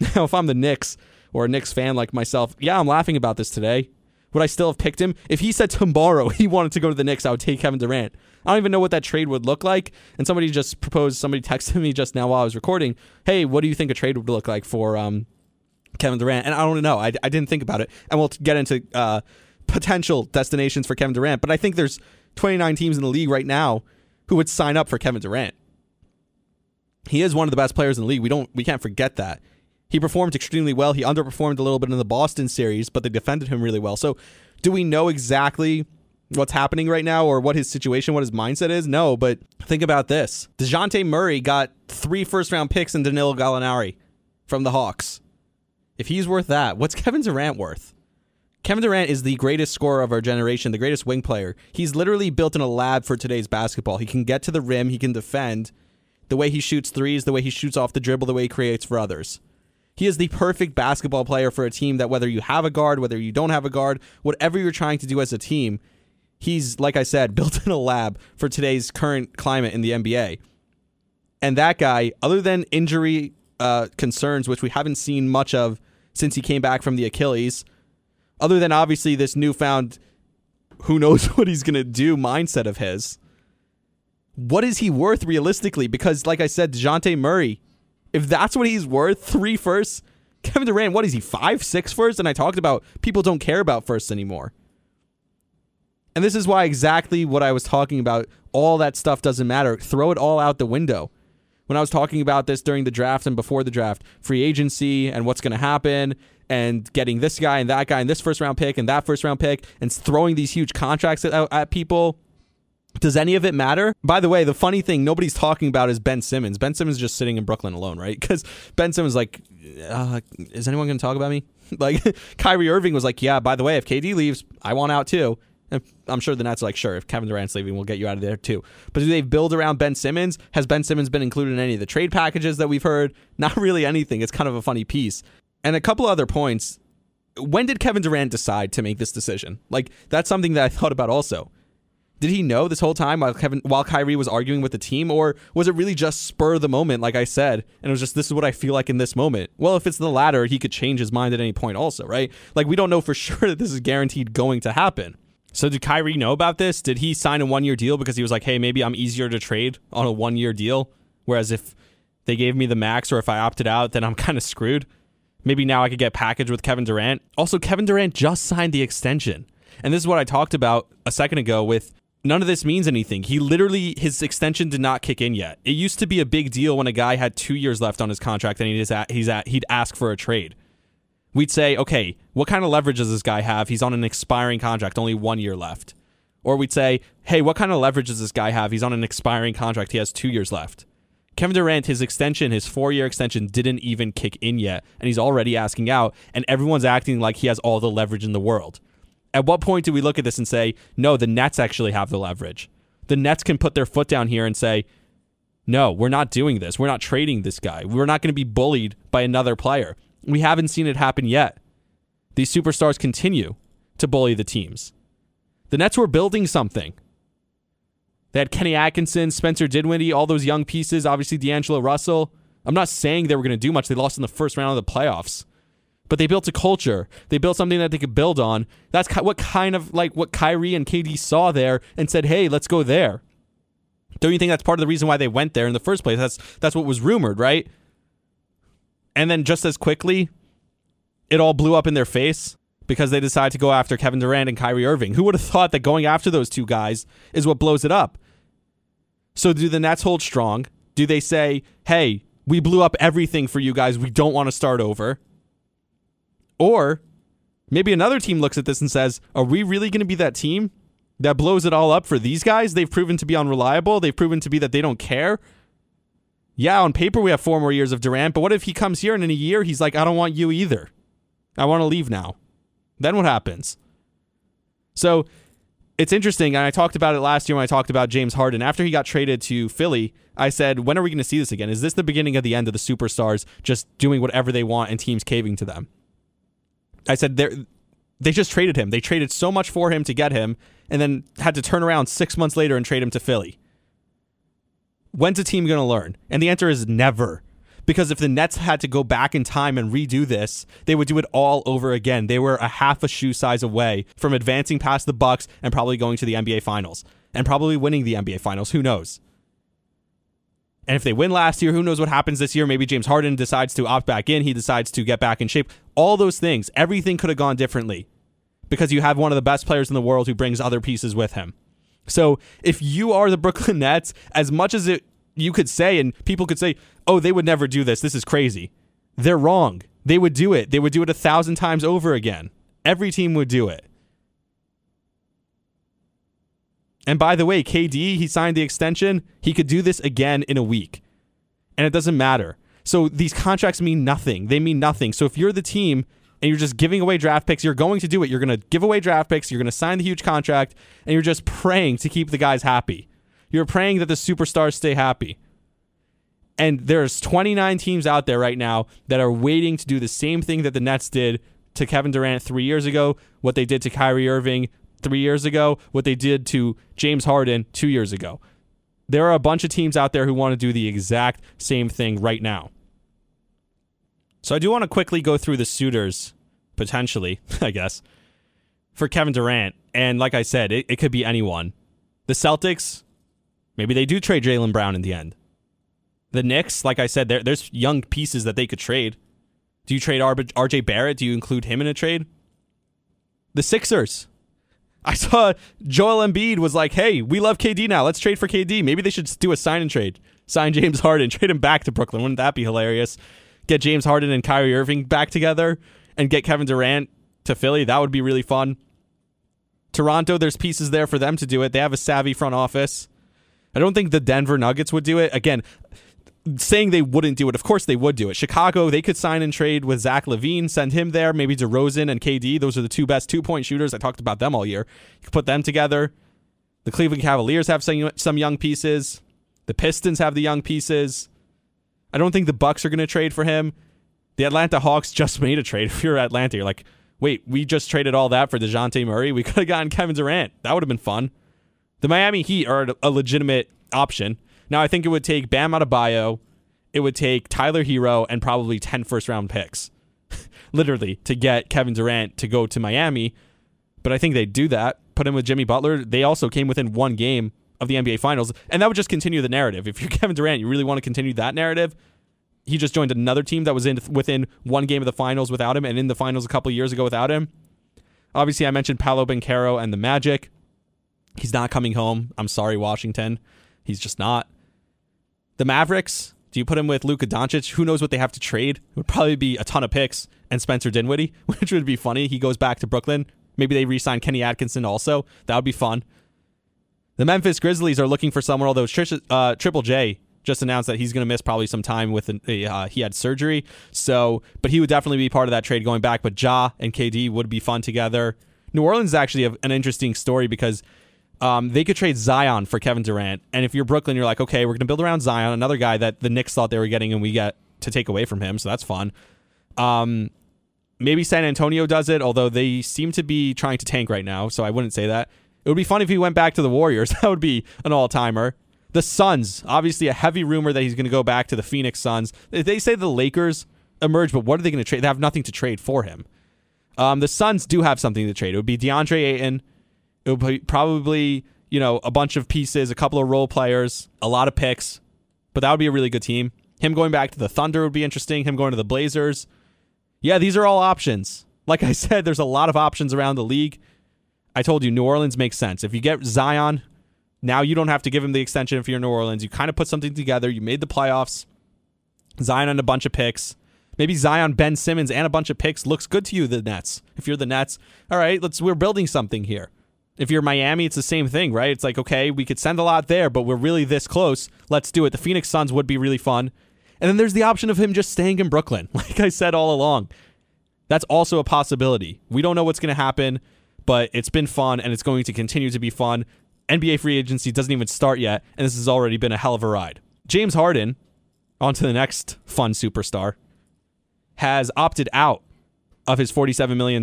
[0.16, 0.96] Now, if I'm the Knicks
[1.32, 3.90] or a Knicks fan like myself, yeah, I'm laughing about this today.
[4.32, 5.14] Would I still have picked him?
[5.28, 7.78] If he said tomorrow he wanted to go to the Knicks, I would take Kevin
[7.78, 8.14] Durant.
[8.44, 9.92] I don't even know what that trade would look like.
[10.18, 13.60] And somebody just proposed, somebody texted me just now while I was recording, hey, what
[13.60, 15.26] do you think a trade would look like for um,
[15.98, 16.46] Kevin Durant?
[16.46, 16.98] And I don't know.
[16.98, 17.90] I, I didn't think about it.
[18.10, 19.20] And we'll get into uh,
[19.66, 21.40] potential destinations for Kevin Durant.
[21.40, 22.00] But I think there's
[22.36, 23.84] 29 teams in the league right now
[24.32, 25.54] who would sign up for Kevin Durant.
[27.06, 28.22] He is one of the best players in the league.
[28.22, 29.42] We don't we can't forget that.
[29.90, 30.94] He performed extremely well.
[30.94, 33.94] He underperformed a little bit in the Boston series, but they defended him really well.
[33.94, 34.16] So,
[34.62, 35.84] do we know exactly
[36.30, 38.88] what's happening right now or what his situation, what his mindset is?
[38.88, 40.48] No, but think about this.
[40.56, 43.96] DeJounte Murray got three first round picks in Danilo Gallinari
[44.46, 45.20] from the Hawks.
[45.98, 47.92] If he's worth that, what's Kevin Durant worth?
[48.62, 51.56] Kevin Durant is the greatest scorer of our generation, the greatest wing player.
[51.72, 53.96] He's literally built in a lab for today's basketball.
[53.96, 55.72] He can get to the rim, he can defend.
[56.28, 58.48] The way he shoots threes, the way he shoots off the dribble, the way he
[58.48, 59.40] creates for others.
[59.96, 63.00] He is the perfect basketball player for a team that whether you have a guard,
[63.00, 65.80] whether you don't have a guard, whatever you're trying to do as a team,
[66.38, 70.38] he's like I said, built in a lab for today's current climate in the NBA.
[71.42, 75.80] And that guy, other than injury uh, concerns, which we haven't seen much of
[76.14, 77.64] since he came back from the Achilles,
[78.42, 79.98] other than obviously this newfound
[80.82, 83.18] who knows what he's going to do mindset of his.
[84.34, 85.86] What is he worth realistically?
[85.86, 87.60] Because, like I said, DeJounte Murray,
[88.12, 90.02] if that's what he's worth, three firsts,
[90.42, 92.18] Kevin Durant, what is he, five, six firsts?
[92.18, 94.52] And I talked about people don't care about firsts anymore.
[96.16, 99.76] And this is why exactly what I was talking about, all that stuff doesn't matter.
[99.76, 101.10] Throw it all out the window.
[101.66, 105.10] When I was talking about this during the draft and before the draft, free agency
[105.10, 106.14] and what's going to happen
[106.48, 109.24] and getting this guy and that guy and this first round pick and that first
[109.24, 112.18] round pick and throwing these huge contracts at, at people.
[113.00, 113.94] Does any of it matter?
[114.04, 116.58] By the way, the funny thing nobody's talking about is Ben Simmons.
[116.58, 118.20] Ben Simmons just sitting in Brooklyn alone, right?
[118.20, 118.44] Because
[118.76, 119.40] Ben Simmons like,
[119.88, 121.44] uh, is anyone going to talk about me?
[121.78, 123.40] like Kyrie Irving was like, yeah.
[123.40, 125.38] By the way, if KD leaves, I want out too.
[125.72, 128.06] And I'm sure the Nets are like, sure, if Kevin Durant's leaving, we'll get you
[128.06, 128.62] out of there too.
[128.92, 130.38] But do they build around Ben Simmons?
[130.52, 133.12] Has Ben Simmons been included in any of the trade packages that we've heard?
[133.38, 134.20] Not really anything.
[134.20, 135.24] It's kind of a funny piece.
[135.64, 136.78] And a couple other points
[137.38, 139.58] when did Kevin Durant decide to make this decision?
[139.70, 141.50] Like that's something that I thought about also.
[142.20, 145.10] Did he know this whole time while Kevin while Kyrie was arguing with the team,
[145.10, 148.14] or was it really just spur the moment, like I said, and it was just
[148.14, 149.50] this is what I feel like in this moment?
[149.58, 152.30] Well, if it's the latter, he could change his mind at any point, also, right?
[152.54, 155.16] Like we don't know for sure that this is guaranteed going to happen.
[155.52, 156.80] So did Kyrie know about this?
[156.80, 159.28] Did he sign a one year deal because he was like, hey, maybe I'm easier
[159.28, 160.90] to trade on a one year deal?
[161.24, 161.74] Whereas if
[162.24, 164.86] they gave me the max or if I opted out, then I'm kind of screwed.
[165.44, 167.20] Maybe now I could get packaged with Kevin Durant.
[167.36, 169.46] Also, Kevin Durant just signed the extension.
[169.82, 171.92] And this is what I talked about a second ago with
[172.24, 173.24] none of this means anything.
[173.24, 175.58] He literally his extension did not kick in yet.
[175.64, 178.08] It used to be a big deal when a guy had two years left on
[178.08, 180.54] his contract and he's at, he's at he'd ask for a trade.
[181.34, 183.68] We'd say, okay, what kind of leverage does this guy have?
[183.68, 185.94] He's on an expiring contract, only one year left.
[186.44, 188.72] Or we'd say, hey, what kind of leverage does this guy have?
[188.72, 189.92] He's on an expiring contract.
[189.92, 190.84] He has two years left.
[191.36, 195.18] Kevin Durant, his extension, his four year extension, didn't even kick in yet, and he's
[195.18, 198.80] already asking out, and everyone's acting like he has all the leverage in the world.
[199.32, 202.10] At what point do we look at this and say, no, the Nets actually have
[202.10, 202.68] the leverage?
[203.06, 204.84] The Nets can put their foot down here and say,
[205.66, 206.78] no, we're not doing this.
[206.78, 207.84] We're not trading this guy.
[207.84, 209.96] We're not going to be bullied by another player.
[210.24, 211.58] We haven't seen it happen yet.
[212.34, 213.56] These superstars continue
[213.98, 214.92] to bully the teams.
[215.70, 216.92] The Nets were building something.
[218.32, 222.32] They had Kenny Atkinson, Spencer Dinwiddie, all those young pieces, obviously D'Angelo Russell.
[222.64, 223.88] I'm not saying they were going to do much.
[223.88, 225.44] They lost in the first round of the playoffs
[226.12, 227.08] but they built a culture.
[227.30, 228.66] They built something that they could build on.
[228.90, 232.68] That's what kind of like what Kyrie and KD saw there and said, "Hey, let's
[232.68, 233.22] go there."
[234.20, 236.02] Don't you think that's part of the reason why they went there in the first
[236.02, 236.18] place?
[236.18, 237.66] That's that's what was rumored, right?
[239.14, 240.30] And then just as quickly,
[241.30, 244.48] it all blew up in their face because they decided to go after Kevin Durant
[244.48, 245.14] and Kyrie Irving.
[245.14, 248.18] Who would have thought that going after those two guys is what blows it up?
[249.34, 250.66] So do the Nets hold strong?
[250.94, 253.98] Do they say, "Hey, we blew up everything for you guys.
[253.98, 255.20] We don't want to start over"?
[256.58, 257.02] Or
[257.70, 260.34] maybe another team looks at this and says, Are we really going to be that
[260.34, 260.70] team
[261.18, 262.74] that blows it all up for these guys?
[262.74, 263.98] They've proven to be unreliable.
[263.98, 265.40] They've proven to be that they don't care.
[266.54, 269.00] Yeah, on paper, we have four more years of Durant, but what if he comes
[269.00, 270.90] here and in a year he's like, I don't want you either?
[271.56, 272.36] I want to leave now.
[272.98, 273.76] Then what happens?
[274.94, 275.26] So
[275.98, 278.62] it's interesting, and I talked about it last year when I talked about James Harden.
[278.62, 281.52] After he got traded to Philly, I said, when are we going to see this
[281.52, 281.70] again?
[281.70, 284.90] Is this the beginning of the end of the superstars just doing whatever they want
[284.90, 285.88] and teams caving to them?
[287.08, 287.66] I said they
[288.20, 288.90] they just traded him.
[288.90, 290.56] They traded so much for him to get him,
[290.88, 293.58] and then had to turn around six months later and trade him to Philly.
[295.12, 296.16] When's a team going to learn?
[296.30, 297.42] And the answer is never.
[297.84, 301.08] Because if the Nets had to go back in time and redo this, they would
[301.08, 302.26] do it all over again.
[302.26, 305.96] They were a half a shoe size away from advancing past the Bucks and probably
[305.96, 308.70] going to the NBA Finals and probably winning the NBA Finals.
[308.70, 309.20] Who knows?
[310.86, 312.66] And if they win last year, who knows what happens this year?
[312.66, 314.42] Maybe James Harden decides to opt back in.
[314.42, 315.70] He decides to get back in shape.
[315.94, 318.08] All those things, everything could have gone differently
[318.68, 321.14] because you have one of the best players in the world who brings other pieces
[321.14, 321.54] with him.
[322.06, 326.12] So if you are the Brooklyn Nets, as much as it you could say, and
[326.24, 328.00] people could say, oh, they would never do this.
[328.00, 328.70] This is crazy.
[329.16, 329.82] They're wrong.
[330.04, 330.70] They would do it.
[330.70, 332.50] They would do it a thousand times over again.
[332.84, 333.86] Every team would do it.
[337.06, 339.22] And by the way, KD, he signed the extension.
[339.40, 341.02] He could do this again in a week.
[341.76, 342.56] And it doesn't matter.
[342.84, 344.48] So these contracts mean nothing.
[344.48, 345.12] They mean nothing.
[345.12, 346.04] So if you're the team
[346.42, 348.28] and you're just giving away draft picks, you're going to do it.
[348.28, 350.74] You're going to give away draft picks, you're going to sign the huge contract,
[351.06, 353.08] and you're just praying to keep the guys happy.
[353.48, 355.38] You're praying that the superstars stay happy.
[356.58, 360.42] And there's 29 teams out there right now that are waiting to do the same
[360.42, 361.40] thing that the Nets did
[361.74, 364.68] to Kevin Durant 3 years ago, what they did to Kyrie Irving
[365.02, 368.40] three years ago, what they did to James Harden two years ago.
[369.08, 371.88] There are a bunch of teams out there who want to do the exact same
[371.88, 372.70] thing right now.
[374.42, 376.34] So I do want to quickly go through the suitors,
[376.76, 378.02] potentially, I guess,
[378.92, 379.74] for Kevin Durant.
[379.94, 381.72] And like I said, it, it could be anyone.
[382.26, 383.02] The Celtics,
[383.76, 385.34] maybe they do trade Jaylen Brown in the end.
[386.32, 389.16] The Knicks, like I said, there, there's young pieces that they could trade.
[389.86, 391.18] Do you trade RJ Barrett?
[391.18, 392.26] Do you include him in a trade?
[393.54, 394.28] The Sixers,
[395.04, 395.52] I saw
[395.86, 398.04] Joel Embiid was like, "Hey, we love KD now.
[398.04, 398.82] Let's trade for KD.
[398.84, 400.20] Maybe they should do a sign and trade.
[400.46, 402.22] Sign James Harden, trade him back to Brooklyn.
[402.22, 403.18] Wouldn't that be hilarious?
[403.72, 405.78] Get James Harden and Kyrie Irving back together,
[406.18, 407.08] and get Kevin Durant
[407.44, 407.84] to Philly.
[407.84, 408.76] That would be really fun.
[409.92, 411.72] Toronto, there's pieces there for them to do it.
[411.72, 413.08] They have a savvy front office.
[413.74, 415.34] I don't think the Denver Nuggets would do it.
[415.34, 415.62] Again,
[416.58, 417.54] saying they wouldn't do it.
[417.54, 418.34] Of course they would do it.
[418.34, 422.20] Chicago, they could sign and trade with Zach LaVine, send him there, maybe DeRozan and
[422.20, 422.60] KD.
[422.60, 423.94] Those are the two best two point shooters.
[423.94, 424.86] I talked about them all year.
[425.14, 426.12] You could put them together.
[426.84, 429.22] The Cleveland Cavaliers have some, some young pieces.
[429.64, 431.30] The Pistons have the young pieces.
[432.12, 433.72] I don't think the Bucks are going to trade for him.
[434.36, 435.86] The Atlanta Hawks just made a trade.
[435.86, 436.84] If you're Atlanta, you're like,
[437.20, 439.32] wait, we just traded all that for DeJounte Murray.
[439.32, 440.52] We could have gotten Kevin Durant.
[440.62, 441.30] That would have been fun.
[442.00, 444.38] The Miami Heat are a legitimate option.
[444.68, 446.40] Now, I think it would take Bam Adebayo,
[446.92, 449.90] it would take Tyler Herro, and probably 10 first round picks,
[450.72, 453.34] literally, to get Kevin Durant to go to Miami.
[454.02, 454.98] But I think they'd do that.
[455.14, 456.04] Put him with Jimmy Butler.
[456.04, 459.42] They also came within one game of the NBA Finals, and that would just continue
[459.42, 459.86] the narrative.
[459.86, 461.94] If you're Kevin Durant, you really want to continue that narrative.
[462.64, 465.76] He just joined another team that was in within one game of the finals without
[465.76, 467.48] him, and in the finals a couple years ago without him.
[468.34, 470.50] Obviously, I mentioned Paolo Banchero and the Magic.
[471.36, 472.30] He's not coming home.
[472.38, 473.38] I'm sorry, Washington.
[473.84, 474.48] He's just not.
[475.56, 477.72] The Mavericks, do you put him with Luka Doncic?
[477.72, 478.76] Who knows what they have to trade?
[478.76, 482.28] It would probably be a ton of picks and Spencer Dinwiddie, which would be funny.
[482.28, 483.26] He goes back to Brooklyn.
[483.56, 485.26] Maybe they re-sign Kenny Atkinson also.
[485.46, 486.04] That would be fun.
[487.16, 488.86] The Memphis Grizzlies are looking for someone, although
[489.30, 492.40] uh, Triple J just announced that he's going to miss probably some time with an,
[492.48, 493.64] uh, he had surgery.
[493.92, 496.22] So, but he would definitely be part of that trade going back.
[496.22, 498.36] But Ja and KD would be fun together.
[498.72, 500.82] New Orleans is actually an interesting story because
[501.40, 503.42] um, they could trade Zion for Kevin Durant.
[503.52, 505.96] And if you're Brooklyn, you're like, okay, we're going to build around Zion, another guy
[505.98, 508.58] that the Knicks thought they were getting, and we get to take away from him.
[508.58, 509.12] So that's fun.
[509.76, 510.30] Um,
[510.98, 514.48] maybe San Antonio does it, although they seem to be trying to tank right now.
[514.48, 515.28] So I wouldn't say that.
[515.64, 517.12] It would be fun if he went back to the Warriors.
[517.22, 518.54] That would be an all timer.
[518.92, 521.98] The Suns, obviously a heavy rumor that he's going to go back to the Phoenix
[521.98, 522.32] Suns.
[522.50, 523.66] They say the Lakers
[524.02, 525.02] emerge, but what are they going to trade?
[525.02, 526.26] They have nothing to trade for him.
[526.98, 528.54] Um, the Suns do have something to trade.
[528.54, 529.62] It would be DeAndre Ayton.
[530.26, 534.10] It would be probably you know, a bunch of pieces, a couple of role players,
[534.20, 535.00] a lot of picks.
[535.54, 536.52] But that would be a really good team.
[536.80, 538.44] Him going back to the Thunder would be interesting.
[538.44, 539.46] Him going to the Blazers.
[540.20, 541.46] Yeah, these are all options.
[541.66, 543.80] Like I said, there's a lot of options around the league.
[544.54, 545.82] I told you, New Orleans makes sense.
[545.82, 546.82] If you get Zion,
[547.40, 549.42] now you don't have to give him the extension if you're New Orleans.
[549.42, 550.50] You kind of put something together.
[550.50, 551.46] You made the playoffs.
[552.40, 553.56] Zion and a bunch of picks.
[553.98, 557.02] Maybe Zion, Ben Simmons, and a bunch of picks looks good to you, the Nets.
[557.16, 557.78] If you're the Nets,
[558.10, 559.70] all right, let's we're building something here.
[560.16, 561.70] If you're Miami, it's the same thing, right?
[561.70, 564.48] It's like, okay, we could send a lot there, but we're really this close.
[564.68, 565.10] Let's do it.
[565.10, 566.52] The Phoenix Suns would be really fun.
[567.00, 569.74] And then there's the option of him just staying in Brooklyn, like I said all
[569.74, 570.10] along.
[570.88, 572.20] That's also a possibility.
[572.28, 573.40] We don't know what's going to happen,
[573.86, 576.24] but it's been fun and it's going to continue to be fun.
[576.68, 579.62] NBA free agency doesn't even start yet, and this has already been a hell of
[579.62, 580.00] a ride.
[580.26, 580.96] James Harden,
[581.60, 583.34] on to the next fun superstar,
[584.36, 585.42] has opted out
[586.06, 587.02] of his $47 million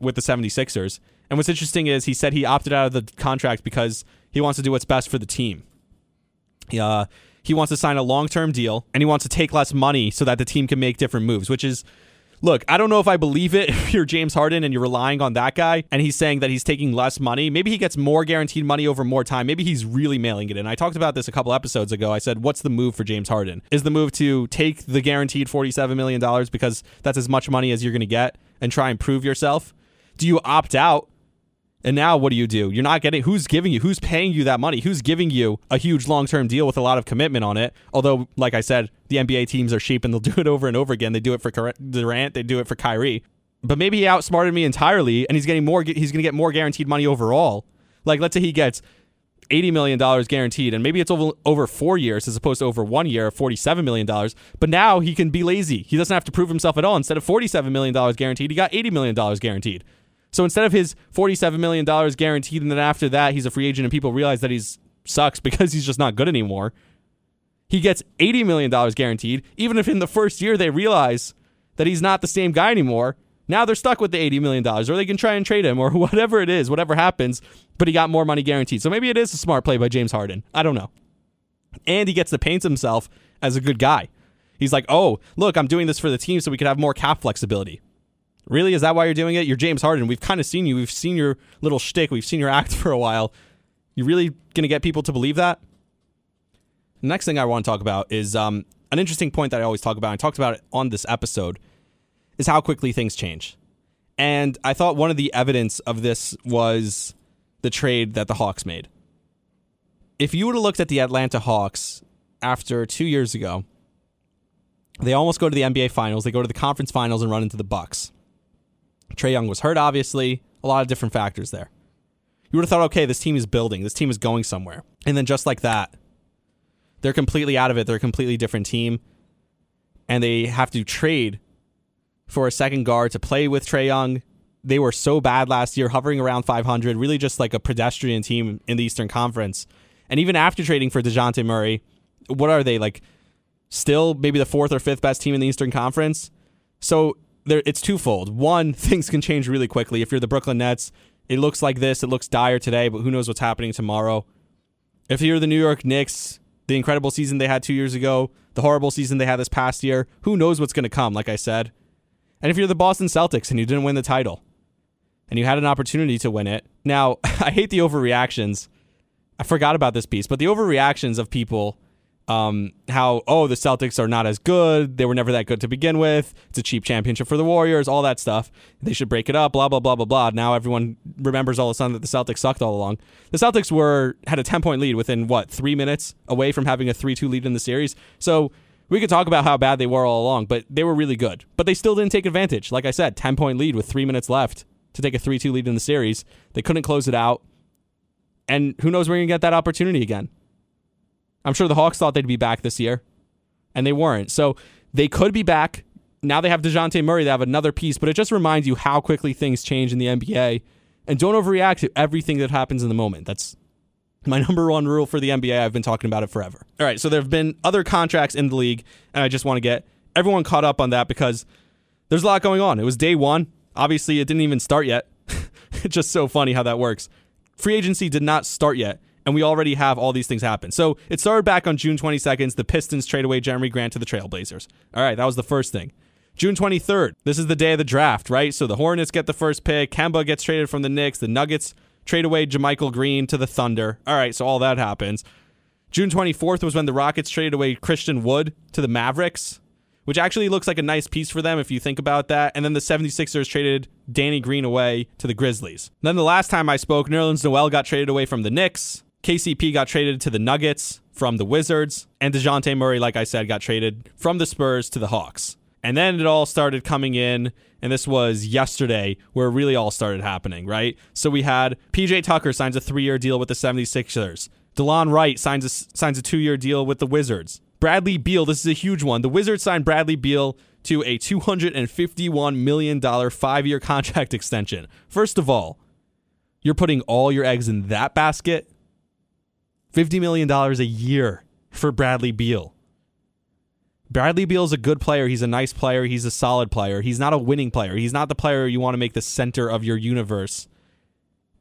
[0.00, 0.98] with the 76ers
[1.32, 4.58] and what's interesting is he said he opted out of the contract because he wants
[4.58, 5.62] to do what's best for the team.
[6.78, 7.06] Uh,
[7.42, 10.10] he wants to sign a long term deal and he wants to take less money
[10.10, 11.84] so that the team can make different moves, which is
[12.42, 15.22] look, I don't know if I believe it if you're James Harden and you're relying
[15.22, 17.48] on that guy and he's saying that he's taking less money.
[17.48, 19.46] Maybe he gets more guaranteed money over more time.
[19.46, 20.66] Maybe he's really mailing it in.
[20.66, 22.12] I talked about this a couple episodes ago.
[22.12, 23.62] I said, what's the move for James Harden?
[23.70, 27.82] Is the move to take the guaranteed $47 million because that's as much money as
[27.82, 29.72] you're going to get and try and prove yourself?
[30.18, 31.08] Do you opt out
[31.84, 32.70] and now what do you do?
[32.70, 35.78] You're not getting who's giving you, who's paying you that money, who's giving you a
[35.78, 37.74] huge long term deal with a lot of commitment on it.
[37.92, 40.76] Although, like I said, the NBA teams are sheep and they'll do it over and
[40.76, 41.12] over again.
[41.12, 43.22] They do it for Durant, they do it for Kyrie.
[43.64, 45.82] But maybe he outsmarted me entirely, and he's getting more.
[45.84, 47.64] He's going to get more guaranteed money overall.
[48.04, 48.82] Like let's say he gets
[49.52, 52.82] eighty million dollars guaranteed, and maybe it's over over four years as opposed to over
[52.82, 54.34] one year, of forty seven million dollars.
[54.58, 55.82] But now he can be lazy.
[55.82, 56.96] He doesn't have to prove himself at all.
[56.96, 59.84] Instead of forty seven million dollars guaranteed, he got eighty million dollars guaranteed.
[60.32, 63.84] So instead of his $47 million guaranteed, and then after that, he's a free agent
[63.84, 66.72] and people realize that he's sucks because he's just not good anymore,
[67.68, 69.42] he gets $80 million guaranteed.
[69.56, 71.34] Even if in the first year they realize
[71.76, 73.16] that he's not the same guy anymore,
[73.48, 75.90] now they're stuck with the $80 million, or they can try and trade him, or
[75.92, 77.42] whatever it is, whatever happens,
[77.78, 78.82] but he got more money guaranteed.
[78.82, 80.44] So maybe it is a smart play by James Harden.
[80.54, 80.90] I don't know.
[81.86, 83.08] And he gets to paint himself
[83.40, 84.08] as a good guy.
[84.58, 86.94] He's like, oh, look, I'm doing this for the team so we could have more
[86.94, 87.80] cap flexibility.
[88.48, 88.74] Really?
[88.74, 89.46] Is that why you're doing it?
[89.46, 90.06] You're James Harden.
[90.06, 90.76] We've kind of seen you.
[90.76, 92.10] We've seen your little shtick.
[92.10, 93.32] We've seen your act for a while.
[93.94, 95.60] You really going to get people to believe that?
[97.02, 99.80] Next thing I want to talk about is um, an interesting point that I always
[99.80, 100.12] talk about.
[100.12, 101.58] I talked about it on this episode.
[102.38, 103.58] Is how quickly things change.
[104.16, 107.14] And I thought one of the evidence of this was
[107.60, 108.88] the trade that the Hawks made.
[110.18, 112.02] If you would have looked at the Atlanta Hawks
[112.40, 113.64] after two years ago,
[115.00, 116.24] they almost go to the NBA Finals.
[116.24, 118.12] They go to the conference finals and run into the Bucks.
[119.16, 120.42] Trae Young was hurt, obviously.
[120.62, 121.70] A lot of different factors there.
[122.50, 123.82] You would have thought, okay, this team is building.
[123.82, 124.82] This team is going somewhere.
[125.06, 125.94] And then just like that,
[127.00, 127.86] they're completely out of it.
[127.86, 129.00] They're a completely different team.
[130.08, 131.40] And they have to trade
[132.26, 134.22] for a second guard to play with Trae Young.
[134.62, 138.60] They were so bad last year, hovering around 500, really just like a pedestrian team
[138.68, 139.66] in the Eastern Conference.
[140.08, 141.82] And even after trading for DeJounte Murray,
[142.28, 142.78] what are they?
[142.78, 143.00] Like,
[143.70, 146.30] still maybe the fourth or fifth best team in the Eastern Conference?
[146.80, 148.34] So there, it's twofold.
[148.34, 150.02] One, things can change really quickly.
[150.02, 150.92] If you're the Brooklyn Nets,
[151.28, 152.02] it looks like this.
[152.02, 154.24] It looks dire today, but who knows what's happening tomorrow.
[155.08, 158.62] If you're the New York Knicks, the incredible season they had two years ago, the
[158.62, 161.36] horrible season they had this past year, who knows what's going to come, like I
[161.36, 161.72] said.
[162.40, 164.42] And if you're the Boston Celtics and you didn't win the title
[165.28, 168.68] and you had an opportunity to win it, now, I hate the overreactions.
[169.38, 171.78] I forgot about this piece, but the overreactions of people
[172.28, 174.96] um, how oh the Celtics are not as good.
[174.96, 176.34] They were never that good to begin with.
[176.50, 177.88] It's a cheap championship for the Warriors.
[177.88, 178.50] All that stuff.
[178.82, 179.52] They should break it up.
[179.52, 180.30] Blah blah blah blah blah.
[180.30, 182.98] Now everyone remembers all of a sudden that the Celtics sucked all along.
[183.30, 186.88] The Celtics were had a ten point lead within what three minutes away from having
[186.88, 187.96] a three two lead in the series.
[188.18, 188.52] So
[188.88, 191.44] we could talk about how bad they were all along, but they were really good.
[191.56, 192.70] But they still didn't take advantage.
[192.70, 195.52] Like I said, ten point lead with three minutes left to take a three two
[195.52, 196.24] lead in the series.
[196.52, 197.42] They couldn't close it out.
[198.48, 200.28] And who knows where you can get that opportunity again.
[201.44, 203.02] I'm sure the Hawks thought they'd be back this year,
[203.74, 204.30] and they weren't.
[204.30, 204.56] So
[204.94, 205.84] they could be back.
[206.22, 207.24] Now they have Dejounte Murray.
[207.24, 210.06] They have another piece, but it just reminds you how quickly things change in the
[210.06, 210.62] NBA.
[211.06, 213.26] And don't overreact to everything that happens in the moment.
[213.26, 213.56] That's
[214.24, 215.58] my number one rule for the NBA.
[215.58, 216.64] I've been talking about it forever.
[216.78, 218.84] All right, so there have been other contracts in the league,
[219.14, 221.44] and I just want to get everyone caught up on that because
[222.08, 222.78] there's a lot going on.
[222.78, 223.48] It was day one.
[223.74, 225.08] Obviously, it didn't even start yet.
[225.72, 227.08] it's just so funny how that works.
[227.56, 230.70] Free agency did not start yet and we already have all these things happen.
[230.70, 232.54] So it started back on June 22nd.
[232.54, 234.66] The Pistons trade away Jerami Grant to the Trailblazers.
[234.94, 235.92] All right, that was the first thing.
[236.34, 238.54] June 23rd, this is the day of the draft, right?
[238.54, 239.90] So the Hornets get the first pick.
[239.90, 241.18] Kemba gets traded from the Knicks.
[241.18, 243.98] The Nuggets trade away JaMychal Green to the Thunder.
[244.06, 245.24] All right, so all that happens.
[245.90, 249.60] June 24th was when the Rockets traded away Christian Wood to the Mavericks
[250.04, 252.52] which actually looks like a nice piece for them if you think about that.
[252.54, 255.90] And then the 76ers traded Danny Green away to the Grizzlies.
[256.02, 259.02] Then the last time I spoke, Nerlens Noel got traded away from the Knicks.
[259.22, 262.08] KCP got traded to the Nuggets from the Wizards.
[262.20, 265.56] And DeJounte Murray, like I said, got traded from the Spurs to the Hawks.
[265.82, 269.90] And then it all started coming in, and this was yesterday where it really all
[269.90, 270.96] started happening, right?
[271.12, 274.48] So we had PJ Tucker signs a three year deal with the 76ers.
[274.76, 277.60] Delon Wright signs a, signs a two year deal with the Wizards.
[277.80, 279.22] Bradley Beal, this is a huge one.
[279.22, 284.86] The Wizards signed Bradley Beal to a $251 million five year contract extension.
[285.08, 285.78] First of all,
[286.62, 288.71] you're putting all your eggs in that basket.
[289.92, 292.74] $50 million a year for Bradley Beal.
[294.10, 295.26] Bradley Beal is a good player.
[295.26, 296.04] He's a nice player.
[296.04, 297.00] He's a solid player.
[297.00, 297.96] He's not a winning player.
[297.96, 300.68] He's not the player you want to make the center of your universe.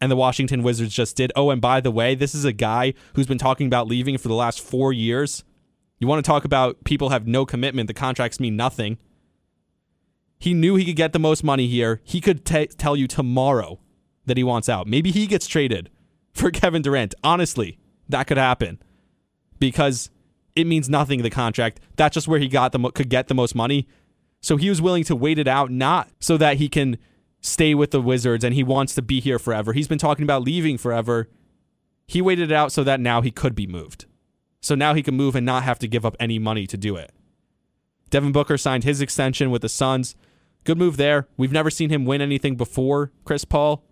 [0.02, 1.32] And the Washington Wizards just did.
[1.36, 4.28] Oh, and by the way, this is a guy who's been talking about leaving for
[4.28, 5.44] the last four years.
[6.00, 8.98] You want to talk about people have no commitment, the contracts mean nothing.
[10.40, 12.02] He knew he could get the most money here.
[12.04, 13.80] He could t- tell you tomorrow
[14.26, 14.88] that he wants out.
[14.88, 15.92] Maybe he gets traded
[16.34, 17.14] for Kevin Durant.
[17.24, 17.78] Honestly,
[18.12, 18.82] that could happen
[19.60, 20.10] because
[20.56, 21.80] it means nothing the contract.
[21.96, 23.88] That's just where he got the mo- could get the most money.
[24.42, 26.98] So he was willing to wait it out not so that he can
[27.42, 29.74] stay with the Wizards and he wants to be here forever.
[29.74, 31.30] He's been talking about leaving forever.
[32.08, 34.06] He waited it out so that now he could be moved.
[34.62, 36.96] So now he can move and not have to give up any money to do
[36.96, 37.12] it.
[38.10, 40.16] Devin Booker signed his extension with the Suns.
[40.64, 41.28] Good move there.
[41.38, 43.84] We've never seen him win anything before Chris Paul,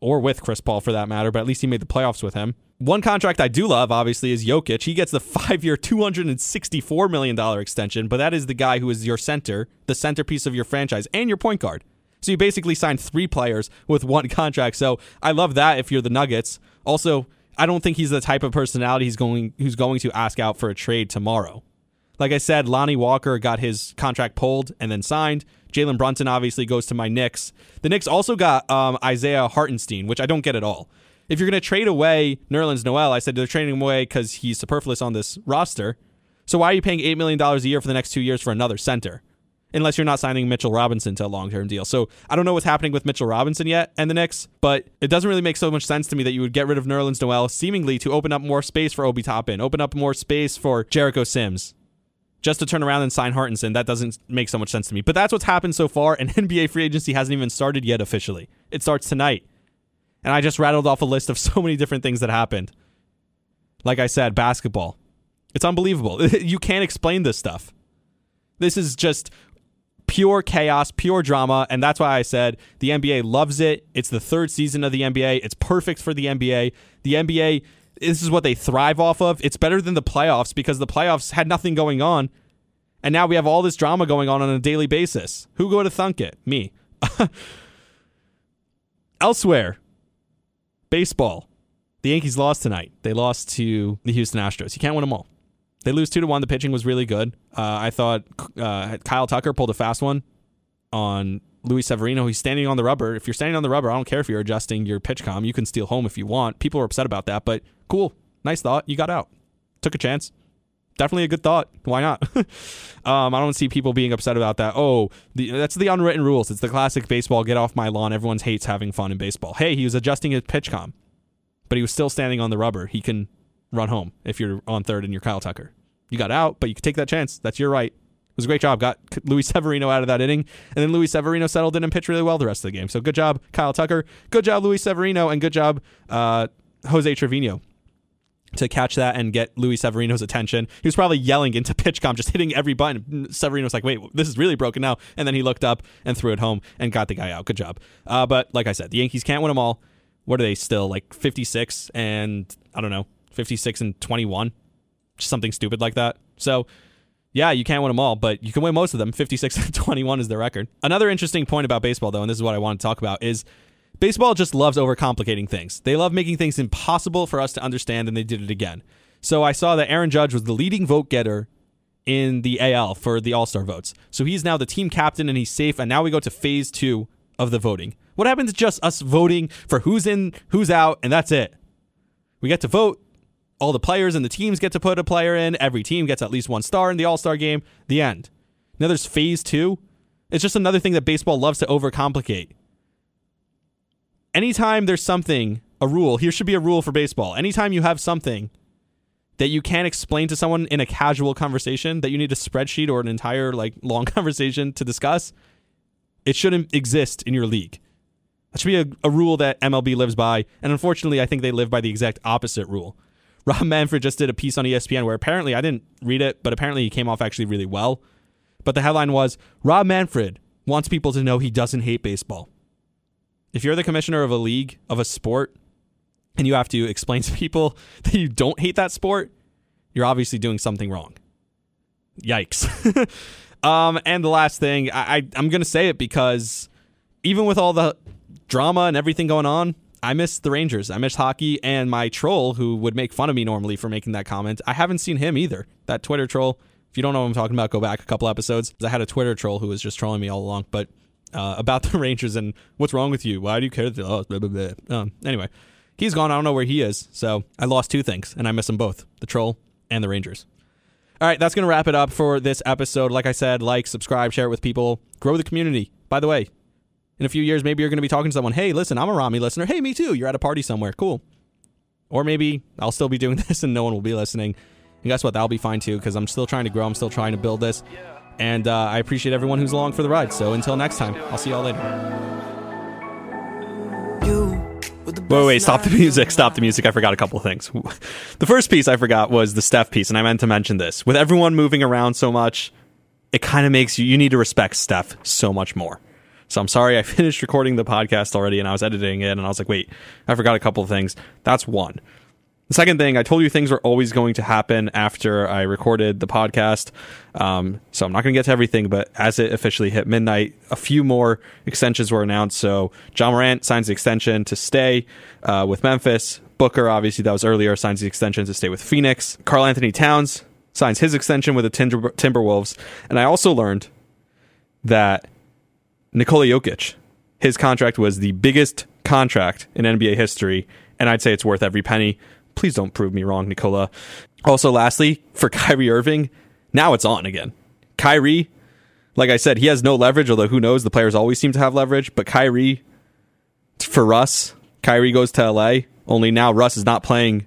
[0.00, 2.34] or with Chris Paul for that matter, but at least he made the playoffs with
[2.34, 2.54] him.
[2.80, 4.82] One contract I do love, obviously, is Jokic.
[4.82, 9.04] He gets the five year, $264 million extension, but that is the guy who is
[9.04, 11.82] your center, the centerpiece of your franchise, and your point guard.
[12.20, 14.76] So you basically signed three players with one contract.
[14.76, 16.60] So I love that if you're the Nuggets.
[16.84, 17.26] Also,
[17.56, 20.56] I don't think he's the type of personality he's going who's going to ask out
[20.56, 21.64] for a trade tomorrow.
[22.20, 25.44] Like I said, Lonnie Walker got his contract pulled and then signed.
[25.72, 27.52] Jalen Brunson obviously goes to my Knicks.
[27.82, 30.88] The Knicks also got um, Isaiah Hartenstein, which I don't get at all.
[31.28, 34.34] If you're going to trade away Nerlens Noel, I said they're trading him away because
[34.34, 35.96] he's superfluous on this roster.
[36.46, 38.50] So why are you paying $8 million a year for the next two years for
[38.50, 39.22] another center?
[39.74, 41.84] unless you're not signing Mitchell Robinson to a long term deal.
[41.84, 45.08] So I don't know what's happening with Mitchell Robinson yet and the Knicks, but it
[45.08, 47.20] doesn't really make so much sense to me that you would get rid of Nerlens
[47.20, 50.84] Noel seemingly to open up more space for Obi Toppin, open up more space for
[50.84, 51.74] Jericho Sims.
[52.40, 55.00] Just to turn around and sign Hartenstein, that doesn't make so much sense to me.
[55.00, 58.48] But that's what's happened so far, and NBA free agency hasn't even started yet officially.
[58.70, 59.44] It starts tonight.
[60.24, 62.72] And I just rattled off a list of so many different things that happened.
[63.84, 64.98] Like I said, basketball.
[65.54, 66.22] It's unbelievable.
[66.40, 67.72] you can't explain this stuff.
[68.58, 69.30] This is just
[70.06, 73.86] pure chaos, pure drama, and that's why I said the NBA loves it.
[73.94, 75.40] It's the third season of the NBA.
[75.44, 76.72] It's perfect for the NBA.
[77.02, 77.62] The NBA
[78.00, 79.40] this is what they thrive off of.
[79.44, 82.30] It's better than the playoffs because the playoffs had nothing going on.
[83.02, 85.46] And now we have all this drama going on on a daily basis.
[85.54, 86.36] Who go to thunk it?
[86.44, 86.72] Me.
[89.20, 89.78] Elsewhere,
[90.90, 91.48] baseball.
[92.02, 92.92] The Yankees lost tonight.
[93.02, 94.74] They lost to the Houston Astros.
[94.76, 95.26] You can't win them all.
[95.84, 96.40] They lose two to one.
[96.40, 97.34] The pitching was really good.
[97.56, 98.24] Uh, I thought
[98.56, 100.22] uh, Kyle Tucker pulled a fast one.
[100.92, 102.26] on Luis Severino.
[102.26, 103.14] He's standing on the rubber.
[103.14, 105.44] If you're standing on the rubber, I don't care if you're adjusting your PitchCom.
[105.46, 106.58] You can steal home if you want.
[106.58, 108.14] People are upset about that, but cool.
[108.44, 108.88] Nice thought.
[108.88, 109.28] You got out.
[109.82, 110.32] Took a chance.
[110.98, 111.68] Definitely a good thought.
[111.84, 112.22] Why not?
[113.06, 114.74] um, I don't see people being upset about that.
[114.76, 116.50] Oh, the, that's the unwritten rules.
[116.50, 117.44] It's the classic baseball.
[117.44, 118.12] Get off my lawn.
[118.12, 119.54] Everyone hates having fun in baseball.
[119.54, 120.92] Hey, he was adjusting his PitchCom,
[121.68, 122.86] but he was still standing on the rubber.
[122.86, 123.28] He can
[123.70, 125.72] run home if you're on third and you're Kyle Tucker.
[126.10, 127.38] You got out, but you can take that chance.
[127.38, 127.92] That's your right.
[127.92, 128.80] It was a great job.
[128.80, 132.08] Got Luis Severino out of that inning, and then Luis Severino settled in and pitched
[132.08, 132.88] really well the rest of the game.
[132.88, 134.04] So good job, Kyle Tucker.
[134.30, 136.48] Good job, Luis Severino, and good job, uh,
[136.88, 137.60] Jose Trevino
[138.56, 140.68] to catch that and get Luis Severino's attention.
[140.82, 143.30] He was probably yelling into PitchCom, just hitting every button.
[143.32, 144.96] Severino was like, wait, this is really broken now.
[145.16, 147.44] And then he looked up and threw it home and got the guy out.
[147.44, 147.78] Good job.
[148.06, 149.80] Uh, but like I said, the Yankees can't win them all.
[150.24, 150.88] What are they still?
[150.88, 154.52] Like 56 and, I don't know, 56 and 21?
[155.16, 156.16] Just something stupid like that.
[156.36, 156.66] So,
[157.32, 159.12] yeah, you can't win them all, but you can win most of them.
[159.12, 160.68] 56 and 21 is the record.
[160.82, 163.22] Another interesting point about baseball, though, and this is what I want to talk about,
[163.22, 163.44] is
[164.00, 165.80] baseball just loves overcomplicating things.
[165.80, 168.82] They love making things impossible for us to understand, and they did it again.
[169.20, 171.48] So I saw that Aaron Judge was the leading vote getter
[172.06, 173.92] in the AL for the All Star votes.
[174.10, 175.78] So he's now the team captain and he's safe.
[175.78, 177.94] And now we go to phase two of the voting.
[178.14, 181.54] What happens to just us voting for who's in, who's out, and that's it?
[182.40, 183.02] We get to vote
[183.60, 185.60] all the players and the teams get to put a player in.
[185.60, 187.62] Every team gets at least one star in the All Star game.
[187.88, 188.30] The end.
[188.78, 189.78] Now there's phase two.
[190.30, 192.50] It's just another thing that baseball loves to overcomplicate.
[194.34, 197.34] Anytime there's something, a rule, here should be a rule for baseball.
[197.34, 198.50] Anytime you have something
[199.38, 202.90] that you can't explain to someone in a casual conversation, that you need a spreadsheet
[202.90, 205.32] or an entire like long conversation to discuss,
[206.24, 207.80] it shouldn't exist in your league.
[208.52, 210.44] That should be a, a rule that MLB lives by.
[210.62, 212.96] And unfortunately, I think they live by the exact opposite rule.
[213.46, 216.52] Rob Manfred just did a piece on ESPN where apparently I didn't read it, but
[216.52, 218.02] apparently he came off actually really well.
[218.64, 222.50] But the headline was Rob Manfred wants people to know he doesn't hate baseball.
[223.52, 225.54] If you're the commissioner of a league, of a sport,
[226.36, 229.32] and you have to explain to people that you don't hate that sport,
[229.92, 231.14] you're obviously doing something wrong.
[232.22, 232.66] Yikes.
[233.66, 236.68] um, and the last thing, I, I I'm gonna say it because
[237.22, 237.96] even with all the
[238.48, 240.90] drama and everything going on, I miss the Rangers.
[240.90, 244.12] I miss hockey, and my troll, who would make fun of me normally for making
[244.12, 245.66] that comment, I haven't seen him either.
[245.86, 246.60] That Twitter troll.
[246.90, 248.74] If you don't know what I'm talking about, go back a couple episodes.
[248.82, 250.88] I had a Twitter troll who was just trolling me all along, but
[251.32, 253.40] uh, about the Rangers and what's wrong with you?
[253.40, 253.90] Why do you care?
[253.98, 254.70] Oh, blah, blah, blah.
[254.88, 255.48] Um, anyway,
[255.96, 256.30] he's gone.
[256.30, 257.08] I don't know where he is.
[257.12, 259.58] So I lost two things, and I miss them both: the troll
[259.90, 260.46] and the Rangers.
[261.20, 263.10] All right, that's going to wrap it up for this episode.
[263.10, 265.90] Like I said, like, subscribe, share it with people, grow the community.
[266.08, 266.48] By the way,
[267.18, 268.52] in a few years, maybe you're going to be talking to someone.
[268.52, 269.66] Hey, listen, I'm a Rami listener.
[269.66, 270.14] Hey, me too.
[270.14, 270.92] You're at a party somewhere.
[270.92, 271.20] Cool.
[272.08, 274.54] Or maybe I'll still be doing this and no one will be listening.
[275.02, 275.34] And guess what?
[275.34, 276.86] That'll be fine too because I'm still trying to grow.
[276.86, 277.82] I'm still trying to build this.
[278.38, 280.32] And uh, I appreciate everyone who's along for the ride.
[280.32, 282.26] So until next time, I'll see y'all later.
[285.28, 286.30] Wait, wait, stop the music.
[286.30, 286.86] Stop the music.
[286.86, 287.70] I forgot a couple things.
[288.38, 291.04] The first piece I forgot was the Steph piece, and I meant to mention this.
[291.04, 292.72] With everyone moving around so much,
[293.32, 296.00] it kind of makes you, you need to respect Steph so much more.
[296.46, 299.40] So I'm sorry I finished recording the podcast already and I was editing it and
[299.40, 299.90] I was like, wait,
[300.26, 301.16] I forgot a couple of things.
[301.44, 302.00] That's one.
[302.68, 306.20] The second thing, I told you things were always going to happen after I recorded
[306.20, 306.90] the podcast.
[307.34, 310.54] Um, so I'm not going to get to everything, but as it officially hit midnight,
[310.70, 312.58] a few more extensions were announced.
[312.58, 315.06] So Ja Morant signs the extension to stay
[315.44, 316.40] uh, with Memphis.
[316.58, 319.38] Booker, obviously, that was earlier, signs the extension to stay with Phoenix.
[319.46, 320.44] Karl-Anthony Towns
[320.74, 322.76] signs his extension with the Timber- Timberwolves.
[323.08, 323.88] And I also learned
[324.84, 325.26] that
[326.12, 326.94] Nikola Jokic,
[327.40, 330.66] his contract was the biggest contract in NBA history,
[330.98, 332.18] and I'd say it's worth every penny.
[332.58, 333.88] Please don't prove me wrong, Nikola.
[334.44, 336.28] Also, lastly, for Kyrie Irving,
[336.72, 337.52] now it's on again.
[337.96, 338.50] Kyrie,
[339.14, 340.82] like I said, he has no leverage, although who knows?
[340.82, 342.12] The players always seem to have leverage.
[342.16, 342.82] But Kyrie,
[343.78, 347.46] for Russ, Kyrie goes to LA, only now Russ is not playing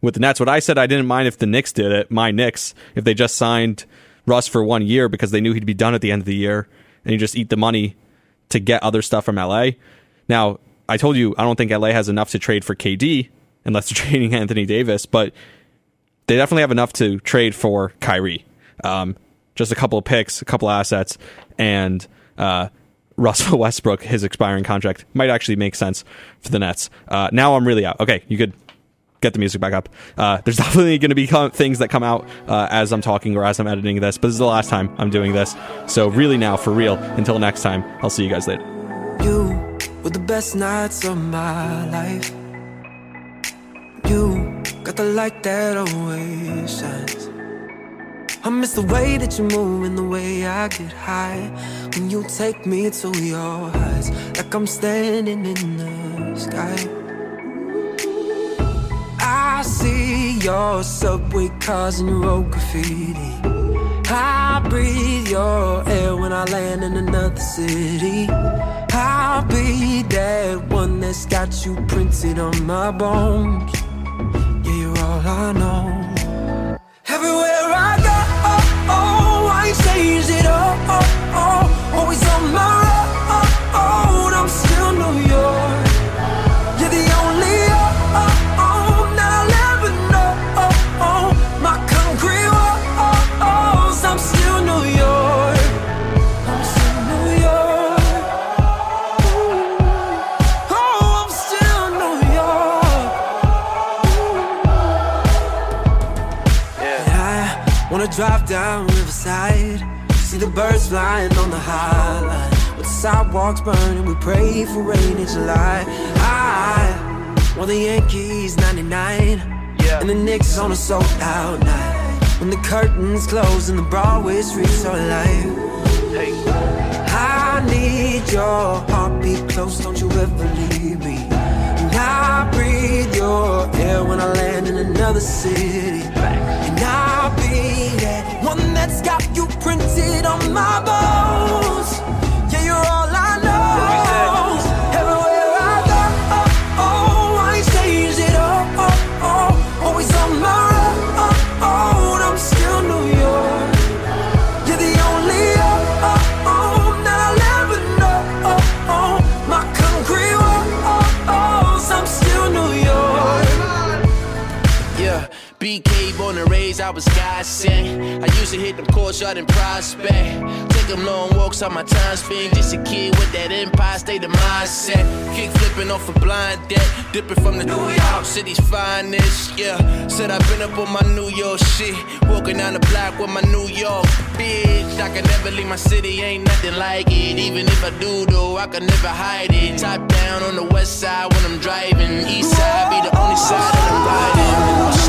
[0.00, 0.40] with the Nets.
[0.40, 3.12] What I said, I didn't mind if the Knicks did it, my Knicks, if they
[3.12, 3.84] just signed
[4.24, 6.34] Russ for one year because they knew he'd be done at the end of the
[6.34, 6.66] year
[7.04, 7.94] and you just eat the money
[8.48, 9.72] to get other stuff from LA.
[10.30, 13.28] Now, I told you I don't think LA has enough to trade for KD
[13.66, 15.34] unless they're trading Anthony Davis, but
[16.26, 18.44] they definitely have enough to trade for Kyrie.
[18.82, 19.16] Um,
[19.54, 21.18] just a couple of picks, a couple assets,
[21.58, 22.06] and
[22.38, 22.68] uh,
[23.16, 26.04] Russell Westbrook, his expiring contract might actually make sense
[26.40, 26.90] for the Nets.
[27.08, 28.00] Uh, now I'm really out.
[28.00, 28.52] Okay, you could
[29.20, 29.88] get the music back up.
[30.16, 33.44] Uh, there's definitely going to be things that come out uh, as I'm talking or
[33.44, 35.56] as I'm editing this, but this is the last time I'm doing this.
[35.86, 38.62] So really now, for real, until next time, I'll see you guys later.
[39.22, 42.45] You were the best nights of my life.
[44.08, 47.28] You got the light that always shines.
[48.44, 51.50] I miss the way that you move and the way I get high
[51.92, 56.76] when you take me to your heights, like I'm standing in the sky.
[59.18, 63.32] I see your subway cars and road graffiti.
[64.08, 68.28] I breathe your air when I land in another city.
[68.30, 73.72] I'll be that one that's got you printed on my bones.
[75.06, 75.75] All I know.
[111.66, 112.76] Flying the high line.
[112.76, 115.84] With the sidewalks burning, we pray for rain in July.
[116.18, 119.40] I want the Yankees 99,
[120.00, 122.40] and the Knicks on a sold out night.
[122.40, 125.76] When the curtains close and the Broadway streets are alive.
[127.08, 131.16] I need your heartbeat close, don't you ever leave me.
[131.30, 135.95] And I breathe your air when I land in another city.
[137.94, 142.15] That one that's got you printed on my bones.
[165.16, 165.28] Yeah,
[165.60, 168.22] BK born and raised, I was God sent.
[168.22, 170.12] I used to hit them courts out in prospect.
[170.72, 172.52] Take them long walks on my time spent.
[172.54, 175.04] Just a kid with that empire state of mindset.
[175.34, 176.86] Kick flipping off a blind deck.
[177.12, 179.58] Dipping from the New York City's finest.
[179.58, 181.96] Yeah, said I've been up on my New York shit.
[182.28, 184.06] Walking down the block with my New York
[184.36, 185.00] bitch.
[185.00, 187.38] I can never leave my city, ain't nothing like it.
[187.38, 189.78] Even if I do, though, I can never hide it.
[189.78, 192.26] Top down on the west side when I'm driving.
[192.28, 195.05] East side be the only side that I'm riding.